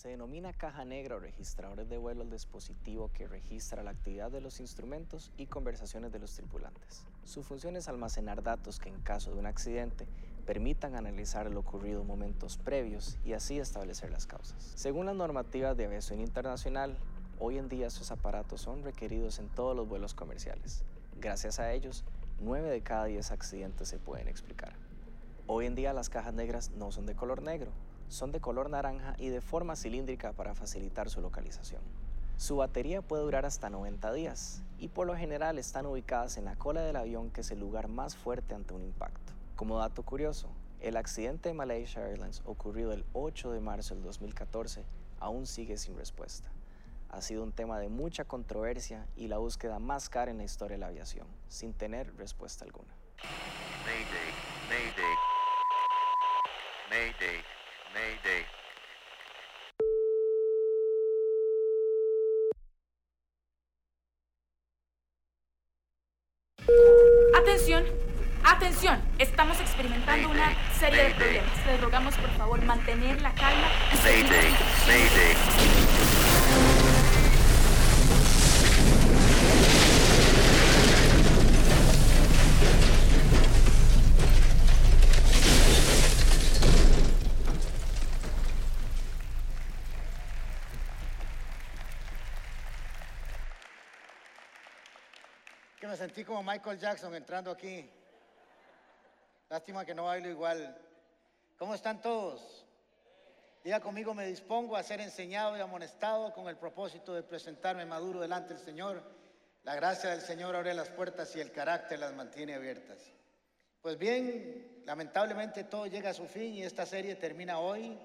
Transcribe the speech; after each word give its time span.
Se 0.00 0.08
denomina 0.08 0.54
caja 0.54 0.86
negra 0.86 1.16
o 1.16 1.18
registradores 1.18 1.86
de 1.90 1.98
vuelo 1.98 2.22
al 2.22 2.30
dispositivo 2.30 3.10
que 3.12 3.28
registra 3.28 3.82
la 3.82 3.90
actividad 3.90 4.30
de 4.30 4.40
los 4.40 4.58
instrumentos 4.58 5.30
y 5.36 5.44
conversaciones 5.44 6.10
de 6.10 6.18
los 6.18 6.32
tripulantes. 6.32 7.04
Su 7.24 7.42
función 7.42 7.76
es 7.76 7.86
almacenar 7.86 8.42
datos 8.42 8.78
que 8.78 8.88
en 8.88 8.98
caso 9.02 9.30
de 9.30 9.40
un 9.40 9.44
accidente 9.44 10.06
permitan 10.46 10.96
analizar 10.96 11.50
lo 11.50 11.60
ocurrido 11.60 12.02
momentos 12.02 12.56
previos 12.56 13.18
y 13.26 13.34
así 13.34 13.58
establecer 13.58 14.10
las 14.10 14.24
causas. 14.24 14.72
Según 14.74 15.04
las 15.04 15.16
normativas 15.16 15.76
de 15.76 15.84
aviación 15.84 16.20
internacional, 16.20 16.96
hoy 17.38 17.58
en 17.58 17.68
día 17.68 17.88
esos 17.88 18.10
aparatos 18.10 18.62
son 18.62 18.82
requeridos 18.82 19.38
en 19.38 19.50
todos 19.50 19.76
los 19.76 19.86
vuelos 19.86 20.14
comerciales. 20.14 20.82
Gracias 21.20 21.60
a 21.60 21.74
ellos, 21.74 22.04
9 22.40 22.70
de 22.70 22.80
cada 22.80 23.04
10 23.04 23.32
accidentes 23.32 23.88
se 23.88 23.98
pueden 23.98 24.28
explicar. 24.28 24.72
Hoy 25.46 25.66
en 25.66 25.74
día 25.74 25.92
las 25.92 26.08
cajas 26.08 26.32
negras 26.32 26.70
no 26.70 26.90
son 26.90 27.04
de 27.04 27.14
color 27.14 27.42
negro, 27.42 27.70
son 28.10 28.32
de 28.32 28.40
color 28.40 28.68
naranja 28.68 29.14
y 29.18 29.28
de 29.28 29.40
forma 29.40 29.76
cilíndrica 29.76 30.32
para 30.32 30.54
facilitar 30.54 31.08
su 31.08 31.20
localización. 31.20 31.80
Su 32.36 32.56
batería 32.56 33.02
puede 33.02 33.22
durar 33.22 33.46
hasta 33.46 33.70
90 33.70 34.12
días 34.12 34.62
y 34.78 34.88
por 34.88 35.06
lo 35.06 35.16
general 35.16 35.58
están 35.58 35.86
ubicadas 35.86 36.36
en 36.36 36.44
la 36.44 36.56
cola 36.56 36.82
del 36.82 36.96
avión 36.96 37.30
que 37.30 37.42
es 37.42 37.50
el 37.50 37.60
lugar 37.60 37.88
más 37.88 38.16
fuerte 38.16 38.54
ante 38.54 38.74
un 38.74 38.82
impacto. 38.82 39.32
Como 39.54 39.78
dato 39.78 40.02
curioso, 40.02 40.48
el 40.80 40.96
accidente 40.96 41.50
de 41.50 41.54
Malaysia 41.54 42.06
Airlines 42.06 42.42
ocurrido 42.44 42.92
el 42.92 43.04
8 43.12 43.52
de 43.52 43.60
marzo 43.60 43.94
del 43.94 44.02
2014 44.02 44.84
aún 45.20 45.46
sigue 45.46 45.76
sin 45.76 45.96
respuesta. 45.96 46.50
Ha 47.10 47.20
sido 47.20 47.44
un 47.44 47.52
tema 47.52 47.78
de 47.78 47.88
mucha 47.88 48.24
controversia 48.24 49.06
y 49.16 49.28
la 49.28 49.38
búsqueda 49.38 49.78
más 49.78 50.08
cara 50.08 50.30
en 50.30 50.38
la 50.38 50.44
historia 50.44 50.76
de 50.76 50.80
la 50.80 50.86
aviación, 50.86 51.26
sin 51.48 51.74
tener 51.74 52.16
respuesta 52.16 52.64
alguna. 52.64 52.94
Mayday, 53.84 54.30
Mayday. 54.68 55.14
Mayday, 56.88 57.44
Mayday. 57.94 58.46
Atención, 67.36 67.84
atención, 68.44 69.02
estamos 69.18 69.58
experimentando 69.60 70.28
una 70.28 70.54
serie 70.78 71.04
de 71.04 71.10
problemas. 71.14 71.66
Les 71.66 71.80
rogamos 71.80 72.14
por 72.16 72.30
favor 72.30 72.62
mantener 72.64 73.20
la 73.22 73.32
calma 73.34 73.68
y 73.92 73.96
Mayday. 73.96 74.54
Mayday. 74.86 76.79
Me 95.90 95.96
sentí 95.96 96.24
como 96.24 96.40
Michael 96.44 96.78
Jackson 96.78 97.12
entrando 97.16 97.50
aquí. 97.50 97.90
Lástima 99.48 99.84
que 99.84 99.92
no 99.92 100.04
bailo 100.04 100.28
igual. 100.28 100.78
¿Cómo 101.58 101.74
están 101.74 102.00
todos? 102.00 102.64
Diga 103.64 103.80
conmigo, 103.80 104.14
me 104.14 104.24
dispongo 104.24 104.76
a 104.76 104.84
ser 104.84 105.00
enseñado 105.00 105.58
y 105.58 105.60
amonestado 105.60 106.32
con 106.32 106.46
el 106.46 106.56
propósito 106.56 107.12
de 107.12 107.24
presentarme 107.24 107.84
maduro 107.86 108.20
delante 108.20 108.54
del 108.54 108.62
Señor. 108.62 109.02
La 109.64 109.74
gracia 109.74 110.10
del 110.10 110.20
Señor 110.20 110.54
abre 110.54 110.74
las 110.74 110.90
puertas 110.90 111.34
y 111.34 111.40
el 111.40 111.50
carácter 111.50 111.98
las 111.98 112.14
mantiene 112.14 112.54
abiertas. 112.54 112.98
Pues 113.82 113.98
bien, 113.98 114.84
lamentablemente 114.86 115.64
todo 115.64 115.88
llega 115.88 116.10
a 116.10 116.14
su 116.14 116.26
fin 116.26 116.54
y 116.54 116.62
esta 116.62 116.86
serie 116.86 117.16
termina 117.16 117.58
hoy. 117.58 117.98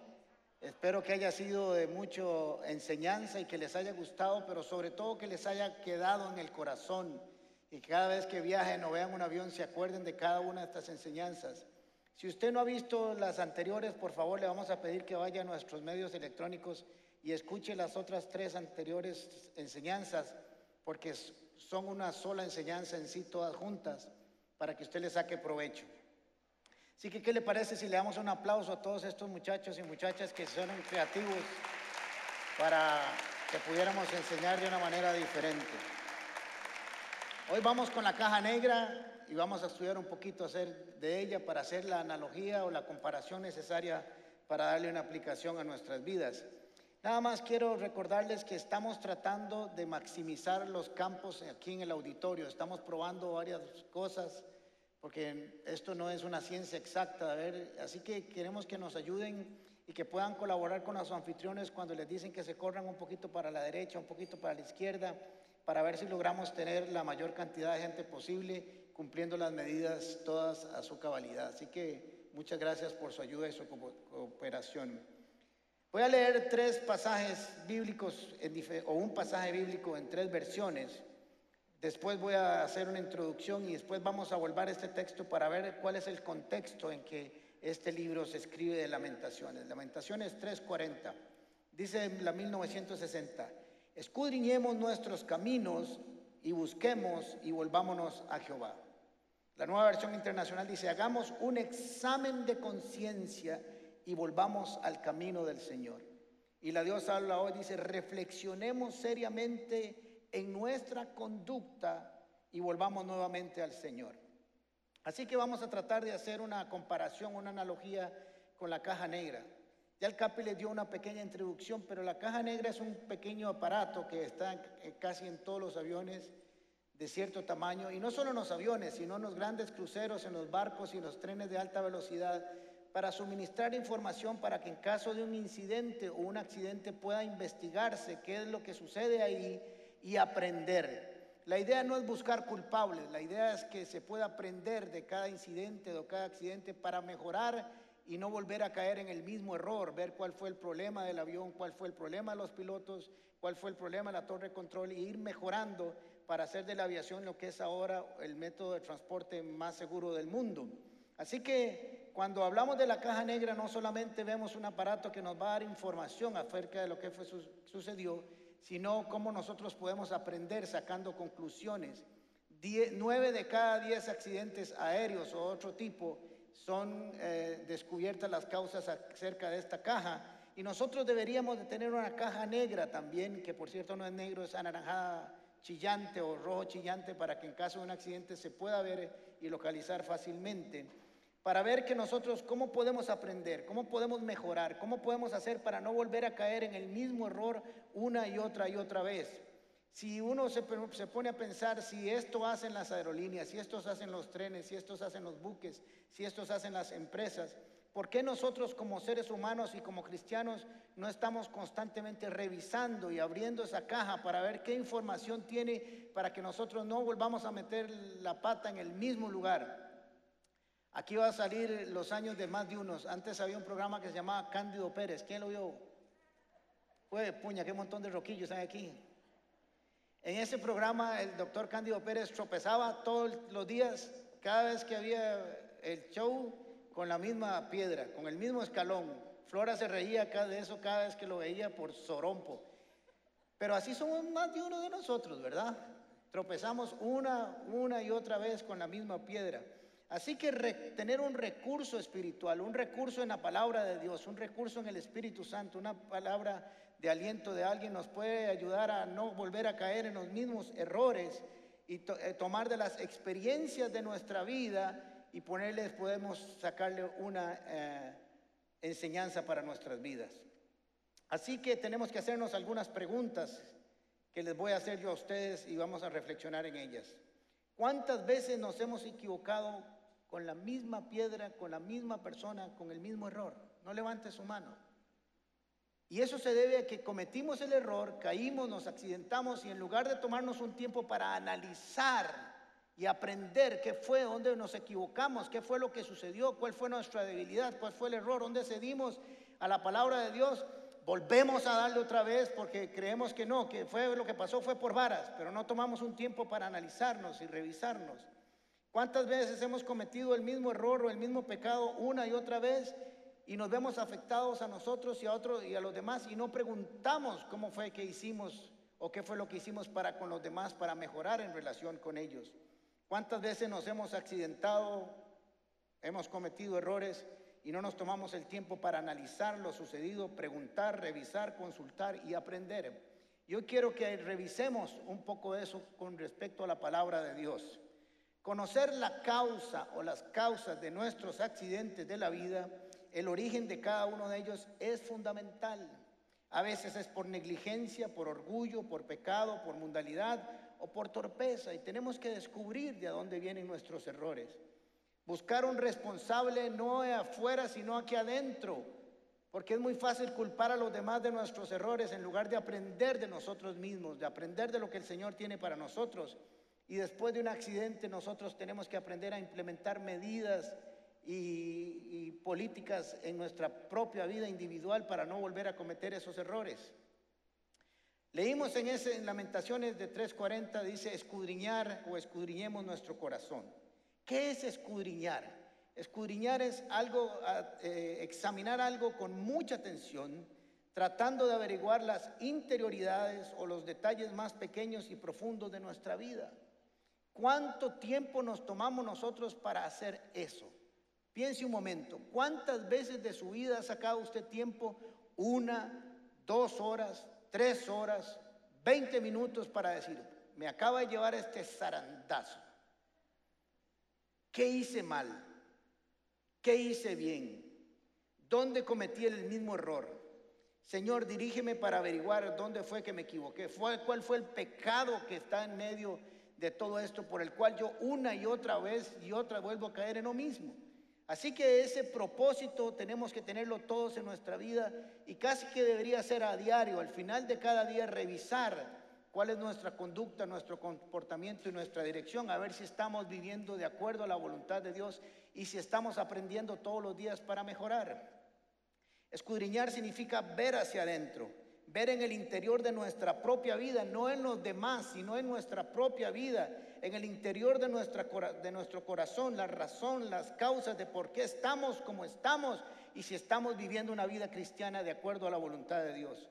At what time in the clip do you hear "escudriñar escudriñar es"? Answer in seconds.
384.63-386.83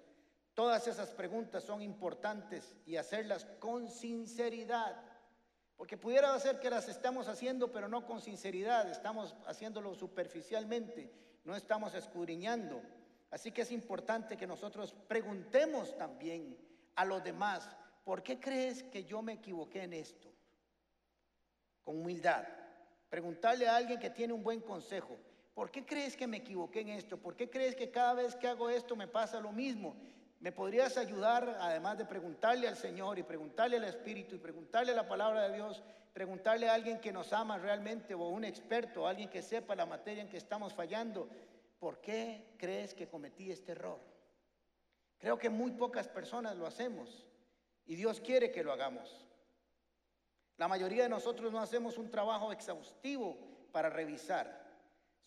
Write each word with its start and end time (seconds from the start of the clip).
Todas 0.55 0.87
esas 0.87 1.09
preguntas 1.09 1.65
son 1.65 1.83
importantes 1.83 2.77
y 2.87 2.95
hacerlas 2.95 3.47
con 3.59 3.91
sinceridad. 3.91 4.95
Porque 5.77 5.97
pudiera 5.97 6.39
ser 6.39 6.61
que 6.61 6.71
las 6.71 6.89
estamos 6.89 7.27
haciendo, 7.27 7.73
pero 7.73 7.89
no 7.89 8.07
con 8.07 8.21
sinceridad, 8.21 8.89
estamos 8.89 9.35
haciéndolo 9.49 9.97
superficialmente, 9.97 11.11
no 11.43 11.57
estamos 11.57 11.95
escudriñando. 11.95 12.81
Así 13.33 13.51
que 13.51 13.63
es 13.63 13.73
importante 13.73 14.37
que 14.37 14.47
nosotros 14.47 14.95
preguntemos 15.09 15.99
también 15.99 16.57
a 16.95 17.05
los 17.05 17.25
demás, 17.25 17.69
¿por 18.05 18.23
qué 18.23 18.39
crees 18.39 18.85
que 18.85 19.03
yo 19.03 19.21
me 19.21 19.33
equivoqué 19.33 19.83
en 19.83 19.95
esto? 19.95 20.34
Con 21.85 22.01
humildad. 22.01 22.45
Preguntarle 23.09 23.69
a 23.69 23.77
alguien 23.77 24.01
que 24.01 24.11
tiene 24.11 24.33
un 24.33 24.43
buen 24.43 24.61
consejo, 24.61 25.17
¿por 25.55 25.71
qué 25.71 25.85
crees 25.85 26.17
que 26.17 26.27
me 26.27 26.39
equivoqué 26.39 26.81
en 26.81 26.89
esto? 26.89 27.17
¿Por 27.17 27.37
qué 27.37 27.49
crees 27.49 27.77
que 27.77 27.91
cada 27.91 28.15
vez 28.15 28.35
que 28.35 28.49
hago 28.49 28.69
esto 28.71 28.97
me 28.97 29.07
pasa 29.07 29.39
lo 29.41 29.53
mismo? 29.53 29.95
¿Me 30.41 30.53
podrías 30.53 30.97
ayudar, 30.99 31.57
además 31.61 31.97
de 31.97 32.05
preguntarle 32.05 32.69
al 32.69 32.77
Señor 32.77 33.19
y 33.19 33.23
preguntarle 33.23 33.77
al 33.77 33.85
Espíritu 33.85 34.35
y 34.35 34.39
preguntarle 34.39 34.95
la 34.95 35.09
palabra 35.09 35.49
de 35.49 35.55
Dios, 35.55 35.83
preguntarle 36.13 36.69
a 36.69 36.75
alguien 36.75 37.01
que 37.01 37.13
nos 37.13 37.33
ama 37.33 37.59
realmente 37.59 38.15
o 38.15 38.29
un 38.29 38.45
experto, 38.45 39.07
alguien 39.07 39.29
que 39.29 39.43
sepa 39.43 39.75
la 39.75 39.87
materia 39.87 40.23
en 40.23 40.29
que 40.29 40.37
estamos 40.37 40.75
fallando, 40.75 41.29
¿por 41.79 42.01
qué 42.01 42.55
crees 42.59 42.95
que 42.95 43.09
cometí 43.09 43.51
este 43.51 43.73
error? 43.73 44.01
Creo 45.19 45.39
que 45.39 45.49
muy 45.49 45.71
pocas 45.73 46.09
personas 46.09 46.57
lo 46.57 46.67
hacemos 46.67 47.27
y 47.87 47.95
Dios 47.95 48.21
quiere 48.21 48.51
que 48.51 48.63
lo 48.63 48.73
hagamos. 48.73 49.24
La 50.57 50.69
mayoría 50.69 51.05
de 51.05 51.09
nosotros 51.09 51.53
no 51.53 51.61
hacemos 51.61 51.99
un 51.99 52.11
trabajo 52.11 52.53
exhaustivo 52.53 53.37
para 53.73 53.91
revisar. 53.91 54.65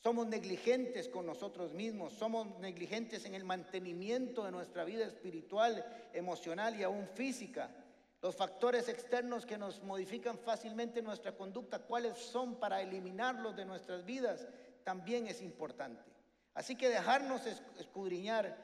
Somos 0.02 0.28
negligentes 0.28 1.10
con 1.10 1.26
nosotros 1.26 1.74
mismos, 1.74 2.14
somos 2.14 2.60
negligentes 2.60 3.26
en 3.26 3.34
el 3.34 3.44
mantenimiento 3.44 4.46
de 4.46 4.52
nuestra 4.52 4.86
vida 4.86 5.06
espiritual, 5.06 5.84
emocional 6.14 6.80
y 6.80 6.84
aún 6.84 7.08
física. 7.08 7.72
Los 8.22 8.36
factores 8.36 8.88
externos 8.90 9.46
que 9.46 9.58
nos 9.58 9.84
modifican 9.84 10.38
fácilmente 10.38 11.02
nuestra 11.02 11.36
conducta, 11.36 11.80
cuáles 11.80 12.18
son 12.18 12.56
para 12.56 12.82
eliminarlos 12.82 13.56
de 13.56 13.66
nuestras 13.66 14.06
vidas, 14.06 14.48
también 14.84 15.28
es 15.28 15.42
importante. 15.42 16.02
Así 16.54 16.76
que 16.76 16.90
dejarnos 16.90 17.46
escudriñar, 17.78 18.56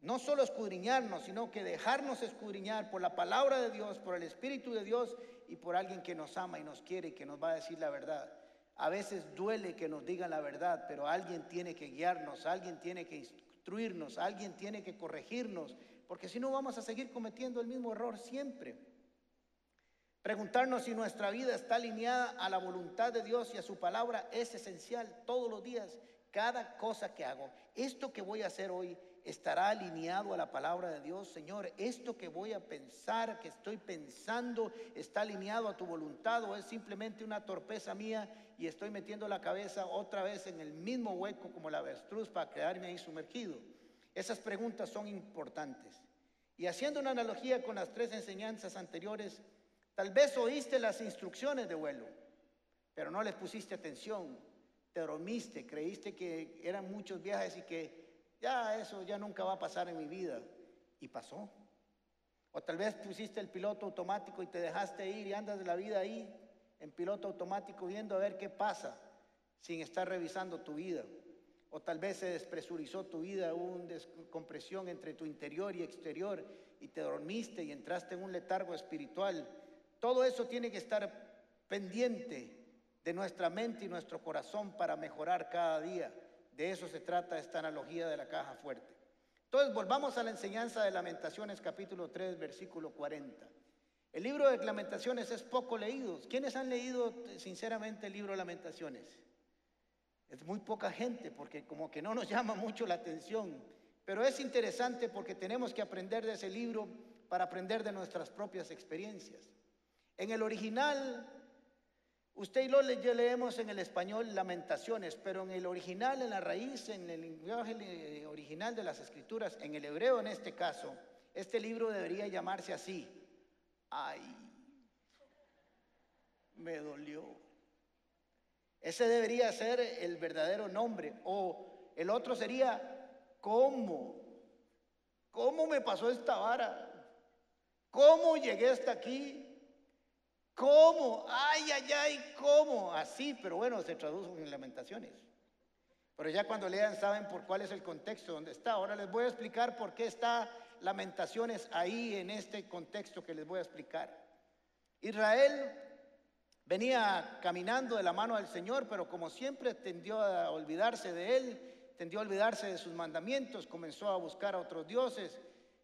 no 0.00 0.18
solo 0.18 0.42
escudriñarnos, 0.42 1.24
sino 1.24 1.50
que 1.50 1.64
dejarnos 1.64 2.22
escudriñar 2.22 2.90
por 2.90 3.00
la 3.00 3.16
palabra 3.16 3.60
de 3.60 3.70
Dios, 3.70 3.98
por 3.98 4.14
el 4.14 4.24
Espíritu 4.24 4.72
de 4.72 4.84
Dios 4.84 5.16
y 5.52 5.56
por 5.56 5.76
alguien 5.76 6.00
que 6.00 6.14
nos 6.14 6.38
ama 6.38 6.58
y 6.58 6.64
nos 6.64 6.80
quiere 6.80 7.08
y 7.08 7.12
que 7.12 7.26
nos 7.26 7.40
va 7.40 7.50
a 7.50 7.56
decir 7.56 7.78
la 7.78 7.90
verdad. 7.90 8.32
A 8.76 8.88
veces 8.88 9.34
duele 9.34 9.76
que 9.76 9.86
nos 9.86 10.02
digan 10.02 10.30
la 10.30 10.40
verdad, 10.40 10.86
pero 10.88 11.06
alguien 11.06 11.46
tiene 11.46 11.74
que 11.74 11.88
guiarnos, 11.88 12.46
alguien 12.46 12.80
tiene 12.80 13.06
que 13.06 13.16
instruirnos, 13.16 14.16
alguien 14.16 14.56
tiene 14.56 14.82
que 14.82 14.96
corregirnos, 14.96 15.76
porque 16.08 16.30
si 16.30 16.40
no 16.40 16.50
vamos 16.50 16.78
a 16.78 16.82
seguir 16.82 17.12
cometiendo 17.12 17.60
el 17.60 17.66
mismo 17.66 17.92
error 17.92 18.16
siempre. 18.16 18.78
Preguntarnos 20.22 20.84
si 20.84 20.94
nuestra 20.94 21.30
vida 21.30 21.54
está 21.54 21.74
alineada 21.74 22.30
a 22.38 22.48
la 22.48 22.56
voluntad 22.56 23.12
de 23.12 23.22
Dios 23.22 23.52
y 23.54 23.58
a 23.58 23.62
su 23.62 23.78
palabra 23.78 24.30
es 24.32 24.54
esencial 24.54 25.22
todos 25.26 25.50
los 25.50 25.62
días, 25.62 25.98
cada 26.30 26.78
cosa 26.78 27.12
que 27.12 27.26
hago. 27.26 27.50
Esto 27.74 28.10
que 28.10 28.22
voy 28.22 28.40
a 28.40 28.46
hacer 28.46 28.70
hoy 28.70 28.96
estará 29.24 29.68
alineado 29.68 30.34
a 30.34 30.36
la 30.36 30.50
palabra 30.50 30.90
de 30.90 31.00
Dios. 31.00 31.28
Señor, 31.28 31.72
esto 31.76 32.16
que 32.16 32.28
voy 32.28 32.52
a 32.52 32.60
pensar, 32.60 33.38
que 33.38 33.48
estoy 33.48 33.76
pensando, 33.76 34.72
está 34.94 35.22
alineado 35.22 35.68
a 35.68 35.76
tu 35.76 35.86
voluntad 35.86 36.44
o 36.44 36.56
es 36.56 36.64
simplemente 36.64 37.24
una 37.24 37.44
torpeza 37.44 37.94
mía 37.94 38.28
y 38.58 38.66
estoy 38.66 38.90
metiendo 38.90 39.28
la 39.28 39.40
cabeza 39.40 39.86
otra 39.86 40.22
vez 40.22 40.46
en 40.46 40.60
el 40.60 40.72
mismo 40.72 41.12
hueco 41.12 41.50
como 41.52 41.70
la 41.70 41.78
avestruz 41.78 42.28
para 42.28 42.50
quedarme 42.50 42.88
ahí 42.88 42.98
sumergido. 42.98 43.58
Esas 44.14 44.38
preguntas 44.38 44.90
son 44.90 45.08
importantes. 45.08 46.02
Y 46.56 46.66
haciendo 46.66 47.00
una 47.00 47.10
analogía 47.10 47.62
con 47.62 47.76
las 47.76 47.92
tres 47.92 48.12
enseñanzas 48.12 48.76
anteriores, 48.76 49.40
Tal 49.94 50.10
vez 50.10 50.36
oíste 50.38 50.78
las 50.78 51.00
instrucciones 51.00 51.68
de 51.68 51.74
vuelo, 51.74 52.06
pero 52.94 53.10
no 53.10 53.22
les 53.22 53.34
pusiste 53.34 53.74
atención, 53.74 54.38
te 54.92 55.00
dormiste, 55.00 55.66
creíste 55.66 56.14
que 56.14 56.60
eran 56.62 56.90
muchos 56.90 57.22
viajes 57.22 57.58
y 57.58 57.62
que 57.62 58.01
ya 58.42 58.78
eso 58.78 59.02
ya 59.02 59.16
nunca 59.16 59.42
va 59.42 59.54
a 59.54 59.58
pasar 59.58 59.88
en 59.88 59.96
mi 59.96 60.04
vida. 60.04 60.42
Y 61.00 61.08
pasó. 61.08 61.48
O 62.52 62.62
tal 62.62 62.76
vez 62.76 62.94
pusiste 62.94 63.40
el 63.40 63.48
piloto 63.48 63.86
automático 63.86 64.42
y 64.42 64.46
te 64.46 64.60
dejaste 64.60 65.08
ir 65.08 65.26
y 65.26 65.32
andas 65.32 65.58
de 65.58 65.64
la 65.64 65.74
vida 65.74 65.98
ahí 65.98 66.30
en 66.78 66.90
piloto 66.90 67.28
automático 67.28 67.86
viendo 67.86 68.14
a 68.14 68.18
ver 68.18 68.36
qué 68.36 68.50
pasa 68.50 69.00
sin 69.60 69.80
estar 69.80 70.06
revisando 70.06 70.60
tu 70.60 70.74
vida. 70.74 71.04
O 71.70 71.80
tal 71.80 71.98
vez 71.98 72.18
se 72.18 72.26
despresurizó 72.26 73.06
tu 73.06 73.22
vida, 73.22 73.54
hubo 73.54 73.72
una 73.76 73.86
descompresión 73.86 74.88
entre 74.88 75.14
tu 75.14 75.24
interior 75.24 75.74
y 75.74 75.82
exterior 75.82 76.44
y 76.78 76.88
te 76.88 77.00
dormiste 77.00 77.64
y 77.64 77.72
entraste 77.72 78.14
en 78.14 78.22
un 78.22 78.32
letargo 78.32 78.74
espiritual 78.74 79.48
todo 80.02 80.24
eso 80.24 80.48
tiene 80.48 80.68
que 80.68 80.78
estar 80.78 81.12
pendiente 81.68 82.58
de 83.04 83.12
nuestra 83.12 83.48
mente 83.48 83.84
y 83.84 83.88
nuestro 83.88 84.20
corazón 84.20 84.76
para 84.76 84.96
mejorar 84.96 85.48
cada 85.48 85.80
día. 85.80 86.12
De 86.52 86.70
eso 86.70 86.88
se 86.88 87.00
trata 87.00 87.38
esta 87.38 87.58
analogía 87.58 88.08
de 88.08 88.16
la 88.16 88.28
caja 88.28 88.54
fuerte. 88.54 88.94
Entonces 89.44 89.74
volvamos 89.74 90.16
a 90.16 90.22
la 90.22 90.30
enseñanza 90.30 90.84
de 90.84 90.90
Lamentaciones 90.90 91.60
capítulo 91.60 92.10
3 92.10 92.38
versículo 92.38 92.90
40. 92.90 93.46
El 94.12 94.22
libro 94.22 94.50
de 94.50 94.64
Lamentaciones 94.64 95.30
es 95.30 95.42
poco 95.42 95.78
leído. 95.78 96.20
¿Quiénes 96.28 96.54
han 96.56 96.68
leído 96.68 97.14
sinceramente 97.38 98.06
el 98.06 98.12
libro 98.12 98.32
de 98.32 98.38
Lamentaciones? 98.38 99.18
Es 100.28 100.44
muy 100.44 100.60
poca 100.60 100.90
gente 100.90 101.30
porque 101.30 101.64
como 101.64 101.90
que 101.90 102.02
no 102.02 102.14
nos 102.14 102.28
llama 102.30 102.54
mucho 102.54 102.86
la 102.86 102.94
atención. 102.94 103.62
Pero 104.04 104.24
es 104.24 104.40
interesante 104.40 105.08
porque 105.08 105.34
tenemos 105.34 105.72
que 105.72 105.82
aprender 105.82 106.26
de 106.26 106.32
ese 106.32 106.50
libro 106.50 106.88
para 107.28 107.44
aprender 107.44 107.82
de 107.82 107.92
nuestras 107.92 108.30
propias 108.30 108.70
experiencias. 108.70 109.50
En 110.18 110.30
el 110.30 110.42
original, 110.42 111.26
usted 112.34 112.62
y 112.62 113.02
yo 113.02 113.14
leemos 113.14 113.58
en 113.58 113.70
el 113.70 113.78
español 113.78 114.34
lamentaciones, 114.34 115.16
pero 115.16 115.42
en 115.42 115.50
el 115.52 115.66
original, 115.66 116.22
en 116.22 116.30
la 116.30 116.40
raíz, 116.40 116.88
en 116.88 117.08
el 117.08 117.20
lenguaje 117.20 118.26
original 118.26 118.74
de 118.74 118.82
las 118.82 119.00
escrituras, 119.00 119.58
en 119.60 119.74
el 119.74 119.84
hebreo 119.84 120.20
en 120.20 120.26
este 120.26 120.52
caso, 120.52 120.94
este 121.34 121.60
libro 121.60 121.90
debería 121.90 122.26
llamarse 122.26 122.72
así. 122.72 123.08
Ay, 123.90 124.20
me 126.56 126.78
dolió. 126.78 127.24
Ese 128.80 129.06
debería 129.06 129.52
ser 129.52 129.80
el 129.80 130.16
verdadero 130.16 130.68
nombre. 130.68 131.14
O 131.24 131.92
el 131.96 132.10
otro 132.10 132.34
sería, 132.34 133.08
¿cómo? 133.40 134.16
¿Cómo 135.30 135.66
me 135.66 135.80
pasó 135.80 136.10
esta 136.10 136.36
vara? 136.36 136.88
¿Cómo 137.90 138.36
llegué 138.36 138.70
hasta 138.70 138.92
aquí? 138.92 139.41
¿Cómo? 140.54 141.24
Ay, 141.28 141.70
ay, 141.72 141.92
ay, 141.92 142.34
¿cómo? 142.38 142.92
Así, 142.92 143.34
pero 143.42 143.56
bueno, 143.56 143.82
se 143.82 143.94
tradujo 143.94 144.36
en 144.38 144.50
lamentaciones. 144.50 145.10
Pero 146.16 146.30
ya 146.30 146.44
cuando 146.44 146.68
lean 146.68 146.96
saben 146.96 147.26
por 147.28 147.44
cuál 147.44 147.62
es 147.62 147.70
el 147.70 147.82
contexto 147.82 148.32
donde 148.32 148.52
está. 148.52 148.72
Ahora 148.72 148.94
les 148.94 149.10
voy 149.10 149.24
a 149.24 149.28
explicar 149.28 149.76
por 149.76 149.94
qué 149.94 150.06
está 150.06 150.48
lamentaciones 150.80 151.68
ahí 151.72 152.16
en 152.16 152.30
este 152.30 152.68
contexto 152.68 153.24
que 153.24 153.34
les 153.34 153.46
voy 153.46 153.58
a 153.58 153.62
explicar. 153.62 154.22
Israel 155.00 155.72
venía 156.66 157.38
caminando 157.42 157.96
de 157.96 158.02
la 158.02 158.12
mano 158.12 158.36
del 158.36 158.46
Señor, 158.46 158.86
pero 158.88 159.08
como 159.08 159.30
siempre 159.30 159.74
tendió 159.74 160.20
a 160.20 160.50
olvidarse 160.50 161.12
de 161.12 161.36
él, 161.36 161.94
tendió 161.96 162.20
a 162.20 162.22
olvidarse 162.22 162.66
de 162.66 162.78
sus 162.78 162.92
mandamientos, 162.92 163.66
comenzó 163.66 164.08
a 164.08 164.16
buscar 164.16 164.54
a 164.54 164.60
otros 164.60 164.86
dioses 164.86 165.38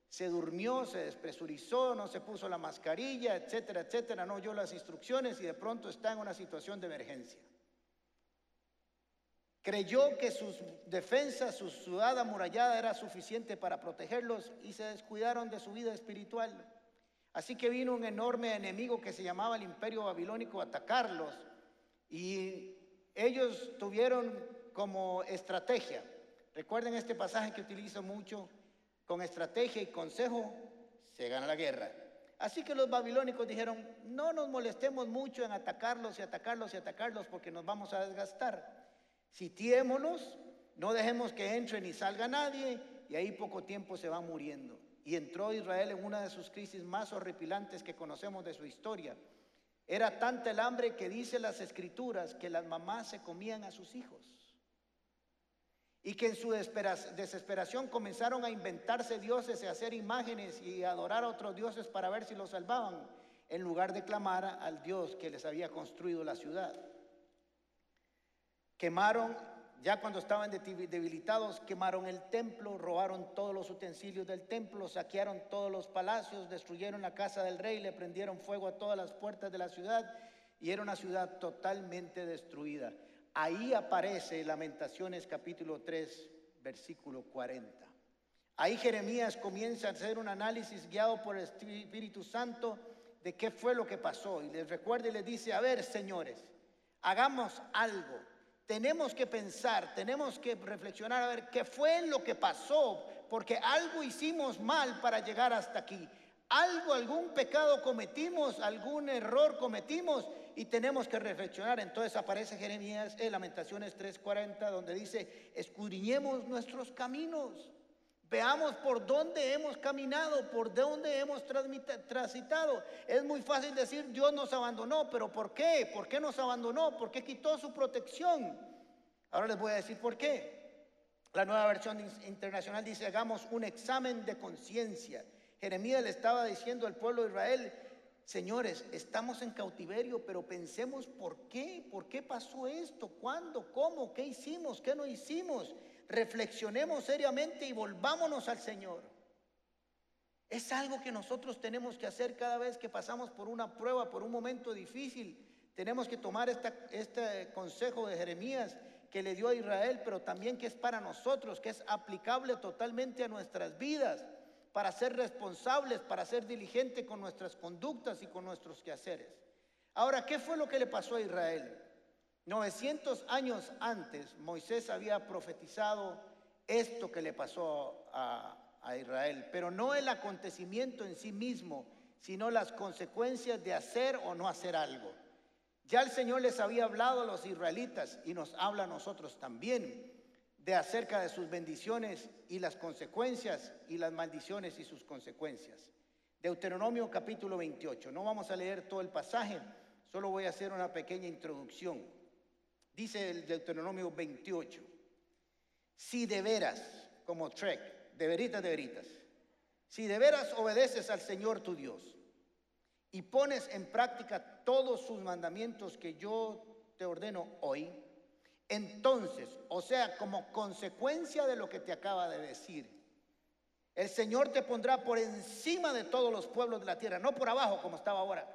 se 0.08 0.28
durmió, 0.28 0.86
se 0.86 0.98
despresurizó, 0.98 1.94
no 1.94 2.08
se 2.08 2.20
puso 2.20 2.48
la 2.48 2.58
mascarilla, 2.58 3.36
etcétera, 3.36 3.80
etcétera, 3.80 4.24
no 4.24 4.34
oyó 4.34 4.54
las 4.54 4.72
instrucciones 4.72 5.40
y 5.40 5.44
de 5.44 5.54
pronto 5.54 5.88
está 5.88 6.12
en 6.12 6.18
una 6.18 6.34
situación 6.34 6.80
de 6.80 6.86
emergencia. 6.86 7.38
Creyó 9.62 10.16
que 10.16 10.30
sus 10.30 10.62
defensas, 10.86 11.56
su 11.56 11.68
ciudad 11.68 12.18
amurallada 12.18 12.78
era 12.78 12.94
suficiente 12.94 13.56
para 13.56 13.80
protegerlos 13.80 14.50
y 14.62 14.72
se 14.72 14.84
descuidaron 14.84 15.50
de 15.50 15.60
su 15.60 15.72
vida 15.72 15.92
espiritual. 15.92 16.66
Así 17.34 17.54
que 17.54 17.68
vino 17.68 17.94
un 17.94 18.04
enorme 18.04 18.54
enemigo 18.54 19.00
que 19.00 19.12
se 19.12 19.22
llamaba 19.22 19.56
el 19.56 19.62
imperio 19.62 20.04
babilónico 20.04 20.60
a 20.60 20.64
atacarlos 20.64 21.34
y 22.08 22.74
ellos 23.14 23.76
tuvieron 23.78 24.32
como 24.72 25.22
estrategia, 25.24 26.02
recuerden 26.54 26.94
este 26.94 27.14
pasaje 27.14 27.52
que 27.52 27.60
utilizo 27.60 28.02
mucho, 28.02 28.48
con 29.08 29.22
estrategia 29.22 29.80
y 29.80 29.86
consejo 29.86 30.52
se 31.14 31.30
gana 31.30 31.46
la 31.46 31.56
guerra. 31.56 31.90
Así 32.38 32.62
que 32.62 32.74
los 32.74 32.90
babilónicos 32.90 33.48
dijeron, 33.48 33.88
no 34.04 34.34
nos 34.34 34.50
molestemos 34.50 35.08
mucho 35.08 35.42
en 35.44 35.50
atacarlos 35.50 36.18
y 36.18 36.22
atacarlos 36.22 36.74
y 36.74 36.76
atacarlos 36.76 37.26
porque 37.26 37.50
nos 37.50 37.64
vamos 37.64 37.94
a 37.94 38.04
desgastar. 38.04 38.86
Sitiémonos, 39.30 40.38
no 40.76 40.92
dejemos 40.92 41.32
que 41.32 41.56
entre 41.56 41.80
ni 41.80 41.94
salga 41.94 42.28
nadie 42.28 42.78
y 43.08 43.16
ahí 43.16 43.32
poco 43.32 43.64
tiempo 43.64 43.96
se 43.96 44.10
va 44.10 44.20
muriendo. 44.20 44.78
Y 45.06 45.16
entró 45.16 45.54
Israel 45.54 45.90
en 45.90 46.04
una 46.04 46.20
de 46.20 46.28
sus 46.28 46.50
crisis 46.50 46.84
más 46.84 47.10
horripilantes 47.14 47.82
que 47.82 47.96
conocemos 47.96 48.44
de 48.44 48.52
su 48.52 48.66
historia. 48.66 49.16
Era 49.86 50.18
tanta 50.18 50.50
el 50.50 50.60
hambre 50.60 50.96
que 50.96 51.08
dice 51.08 51.38
las 51.38 51.62
escrituras 51.62 52.34
que 52.34 52.50
las 52.50 52.66
mamás 52.66 53.08
se 53.08 53.22
comían 53.22 53.64
a 53.64 53.70
sus 53.70 53.94
hijos 53.94 54.37
y 56.02 56.14
que 56.14 56.26
en 56.26 56.36
su 56.36 56.50
desesperación 56.50 57.88
comenzaron 57.88 58.44
a 58.44 58.50
inventarse 58.50 59.18
dioses 59.18 59.62
y 59.62 59.66
a 59.66 59.72
hacer 59.72 59.92
imágenes 59.94 60.60
y 60.62 60.84
adorar 60.84 61.24
a 61.24 61.28
otros 61.28 61.54
dioses 61.56 61.86
para 61.86 62.08
ver 62.08 62.24
si 62.24 62.34
los 62.34 62.50
salvaban, 62.50 63.06
en 63.48 63.62
lugar 63.62 63.92
de 63.92 64.04
clamar 64.04 64.44
al 64.44 64.82
Dios 64.82 65.16
que 65.16 65.30
les 65.30 65.44
había 65.44 65.68
construido 65.68 66.22
la 66.24 66.36
ciudad. 66.36 66.72
Quemaron 68.76 69.36
ya 69.82 70.00
cuando 70.00 70.18
estaban 70.18 70.50
debi- 70.50 70.88
debilitados, 70.88 71.60
quemaron 71.60 72.06
el 72.06 72.20
templo, 72.30 72.78
robaron 72.78 73.32
todos 73.34 73.54
los 73.54 73.70
utensilios 73.70 74.26
del 74.26 74.42
templo, 74.48 74.88
saquearon 74.88 75.40
todos 75.50 75.70
los 75.70 75.86
palacios, 75.86 76.50
destruyeron 76.50 77.00
la 77.00 77.14
casa 77.14 77.42
del 77.42 77.58
rey, 77.58 77.80
le 77.80 77.92
prendieron 77.92 78.40
fuego 78.40 78.66
a 78.66 78.76
todas 78.76 78.96
las 78.96 79.12
puertas 79.12 79.52
de 79.52 79.58
la 79.58 79.68
ciudad 79.68 80.16
y 80.60 80.72
era 80.72 80.82
una 80.82 80.96
ciudad 80.96 81.38
totalmente 81.38 82.26
destruida. 82.26 82.92
Ahí 83.34 83.72
aparece 83.74 84.44
Lamentaciones 84.44 85.26
capítulo 85.26 85.80
3, 85.82 86.28
versículo 86.62 87.22
40. 87.22 87.86
Ahí 88.56 88.76
Jeremías 88.76 89.36
comienza 89.36 89.88
a 89.88 89.90
hacer 89.92 90.18
un 90.18 90.28
análisis 90.28 90.88
guiado 90.88 91.22
por 91.22 91.36
el 91.36 91.44
Espíritu 91.44 92.24
Santo 92.24 92.76
de 93.22 93.34
qué 93.34 93.50
fue 93.50 93.74
lo 93.74 93.86
que 93.86 93.98
pasó. 93.98 94.42
Y 94.42 94.50
les 94.50 94.68
recuerda 94.68 95.08
y 95.08 95.12
les 95.12 95.24
dice, 95.24 95.52
a 95.52 95.60
ver, 95.60 95.84
señores, 95.84 96.44
hagamos 97.02 97.62
algo. 97.72 98.18
Tenemos 98.66 99.14
que 99.14 99.26
pensar, 99.26 99.94
tenemos 99.94 100.38
que 100.38 100.56
reflexionar 100.56 101.22
a 101.22 101.28
ver 101.28 101.48
qué 101.50 101.64
fue 101.64 102.06
lo 102.06 102.22
que 102.22 102.34
pasó, 102.34 103.06
porque 103.30 103.56
algo 103.56 104.02
hicimos 104.02 104.60
mal 104.60 105.00
para 105.00 105.20
llegar 105.20 105.52
hasta 105.52 105.78
aquí. 105.78 106.08
Algo, 106.48 106.94
algún 106.94 107.28
pecado 107.30 107.82
cometimos, 107.82 108.58
algún 108.60 109.08
error 109.08 109.56
cometimos 109.58 110.26
y 110.58 110.64
tenemos 110.66 111.06
que 111.08 111.18
reflexionar. 111.18 111.78
Entonces 111.80 112.16
aparece 112.16 112.56
Jeremías 112.58 113.14
en 113.18 113.32
Lamentaciones 113.32 113.96
3:40 113.96 114.70
donde 114.70 114.94
dice, 114.94 115.52
escudriñemos 115.54 116.46
nuestros 116.48 116.90
caminos. 116.92 117.70
Veamos 118.30 118.74
por 118.76 119.06
dónde 119.06 119.54
hemos 119.54 119.78
caminado, 119.78 120.50
por 120.50 120.74
dónde 120.74 121.18
hemos 121.18 121.42
transitado. 122.08 122.82
Es 123.06 123.24
muy 123.24 123.40
fácil 123.40 123.74
decir 123.74 124.10
Dios 124.12 124.32
nos 124.34 124.52
abandonó, 124.52 125.08
pero 125.08 125.32
¿por 125.32 125.54
qué? 125.54 125.90
¿Por 125.94 126.08
qué 126.08 126.20
nos 126.20 126.38
abandonó? 126.38 126.96
¿Por 126.96 127.10
qué 127.10 127.24
quitó 127.24 127.56
su 127.56 127.72
protección? 127.72 128.58
Ahora 129.30 129.46
les 129.46 129.58
voy 129.58 129.72
a 129.72 129.76
decir 129.76 129.96
por 129.98 130.18
qué. 130.18 130.58
La 131.32 131.44
nueva 131.44 131.66
versión 131.68 132.00
in- 132.00 132.24
internacional 132.26 132.84
dice, 132.84 133.06
hagamos 133.06 133.46
un 133.50 133.64
examen 133.64 134.24
de 134.26 134.36
conciencia. 134.36 135.24
Jeremías 135.60 136.02
le 136.02 136.10
estaba 136.10 136.44
diciendo 136.44 136.86
al 136.86 136.96
pueblo 136.96 137.22
de 137.22 137.28
Israel, 137.30 137.72
señores, 138.28 138.84
estamos 138.92 139.40
en 139.40 139.52
cautiverio, 139.52 140.26
pero 140.26 140.46
pensemos 140.46 141.06
por 141.06 141.48
qué, 141.48 141.82
por 141.90 142.10
qué 142.10 142.22
pasó 142.22 142.66
esto, 142.66 143.08
cuándo, 143.08 143.72
cómo, 143.72 144.12
qué 144.12 144.26
hicimos, 144.26 144.82
qué 144.82 144.94
no 144.94 145.06
hicimos. 145.06 145.74
Reflexionemos 146.10 147.04
seriamente 147.04 147.64
y 147.64 147.72
volvámonos 147.72 148.50
al 148.50 148.58
Señor. 148.58 149.02
Es 150.50 150.70
algo 150.72 151.00
que 151.00 151.10
nosotros 151.10 151.58
tenemos 151.58 151.96
que 151.96 152.06
hacer 152.06 152.36
cada 152.36 152.58
vez 152.58 152.76
que 152.76 152.90
pasamos 152.90 153.30
por 153.30 153.48
una 153.48 153.74
prueba, 153.78 154.10
por 154.10 154.22
un 154.22 154.30
momento 154.30 154.74
difícil. 154.74 155.42
Tenemos 155.74 156.06
que 156.06 156.18
tomar 156.18 156.50
este 156.92 157.50
consejo 157.54 158.08
de 158.08 158.18
Jeremías 158.18 158.76
que 159.10 159.22
le 159.22 159.34
dio 159.34 159.48
a 159.48 159.54
Israel, 159.54 160.02
pero 160.04 160.20
también 160.20 160.58
que 160.58 160.66
es 160.66 160.74
para 160.74 161.00
nosotros, 161.00 161.60
que 161.60 161.70
es 161.70 161.82
aplicable 161.86 162.56
totalmente 162.56 163.24
a 163.24 163.28
nuestras 163.28 163.78
vidas, 163.78 164.22
para 164.78 164.92
ser 164.92 165.16
responsables, 165.16 165.98
para 165.98 166.24
ser 166.24 166.46
diligentes 166.46 167.04
con 167.04 167.18
nuestras 167.18 167.56
conductas 167.56 168.22
y 168.22 168.28
con 168.28 168.44
nuestros 168.44 168.80
quehaceres. 168.80 169.26
Ahora, 169.94 170.24
¿qué 170.24 170.38
fue 170.38 170.56
lo 170.56 170.68
que 170.68 170.78
le 170.78 170.86
pasó 170.86 171.16
a 171.16 171.20
Israel? 171.20 171.76
900 172.46 173.24
años 173.26 173.72
antes, 173.80 174.36
Moisés 174.36 174.88
había 174.88 175.26
profetizado 175.26 176.16
esto 176.68 177.10
que 177.10 177.22
le 177.22 177.32
pasó 177.32 178.08
a, 178.12 178.56
a 178.80 178.96
Israel, 178.96 179.46
pero 179.50 179.72
no 179.72 179.96
el 179.96 180.08
acontecimiento 180.08 181.04
en 181.04 181.16
sí 181.16 181.32
mismo, 181.32 181.84
sino 182.20 182.48
las 182.48 182.70
consecuencias 182.70 183.64
de 183.64 183.74
hacer 183.74 184.14
o 184.26 184.36
no 184.36 184.46
hacer 184.46 184.76
algo. 184.76 185.10
Ya 185.86 186.02
el 186.02 186.12
Señor 186.12 186.42
les 186.42 186.60
había 186.60 186.84
hablado 186.84 187.22
a 187.22 187.26
los 187.26 187.44
israelitas 187.46 188.20
y 188.24 188.32
nos 188.32 188.54
habla 188.54 188.84
a 188.84 188.86
nosotros 188.86 189.40
también 189.40 190.17
de 190.68 190.74
acerca 190.74 191.22
de 191.22 191.30
sus 191.30 191.48
bendiciones 191.48 192.28
y 192.50 192.58
las 192.58 192.76
consecuencias 192.76 193.72
y 193.88 193.96
las 193.96 194.12
maldiciones 194.12 194.78
y 194.78 194.84
sus 194.84 195.02
consecuencias. 195.02 195.80
Deuteronomio 196.42 197.10
capítulo 197.10 197.56
28. 197.56 198.12
No 198.12 198.22
vamos 198.22 198.50
a 198.50 198.56
leer 198.56 198.86
todo 198.86 199.00
el 199.00 199.08
pasaje, 199.08 199.58
solo 200.12 200.28
voy 200.28 200.44
a 200.44 200.50
hacer 200.50 200.70
una 200.70 200.92
pequeña 200.92 201.26
introducción. 201.26 202.04
Dice 202.94 203.30
el 203.30 203.46
Deuteronomio 203.46 204.10
28. 204.10 204.82
Si 205.96 206.26
de 206.26 206.42
veras, 206.42 206.82
como 207.24 207.48
Trek, 207.48 208.12
de 208.12 208.26
veritas, 208.26 208.62
de 208.62 208.68
veritas, 208.68 209.06
si 209.88 210.06
de 210.06 210.18
veras 210.18 210.52
obedeces 210.52 211.08
al 211.08 211.22
Señor 211.22 211.62
tu 211.62 211.74
Dios 211.74 212.14
y 213.10 213.22
pones 213.22 213.70
en 213.72 213.86
práctica 213.86 214.62
todos 214.66 215.06
sus 215.06 215.18
mandamientos 215.18 215.96
que 215.96 216.16
yo 216.16 216.62
te 216.98 217.06
ordeno 217.06 217.56
hoy, 217.62 217.90
entonces, 218.68 219.48
o 219.68 219.80
sea, 219.80 220.16
como 220.16 220.52
consecuencia 220.52 221.46
de 221.46 221.56
lo 221.56 221.68
que 221.68 221.80
te 221.80 221.92
acaba 221.92 222.28
de 222.28 222.38
decir, 222.38 222.98
el 223.94 224.08
Señor 224.08 224.50
te 224.50 224.62
pondrá 224.62 225.02
por 225.02 225.18
encima 225.18 225.92
de 225.92 226.04
todos 226.04 226.30
los 226.30 226.46
pueblos 226.46 226.80
de 226.80 226.86
la 226.86 226.98
tierra, 226.98 227.18
no 227.18 227.34
por 227.34 227.48
abajo 227.48 227.80
como 227.82 227.96
estaba 227.96 228.20
ahora, 228.20 228.46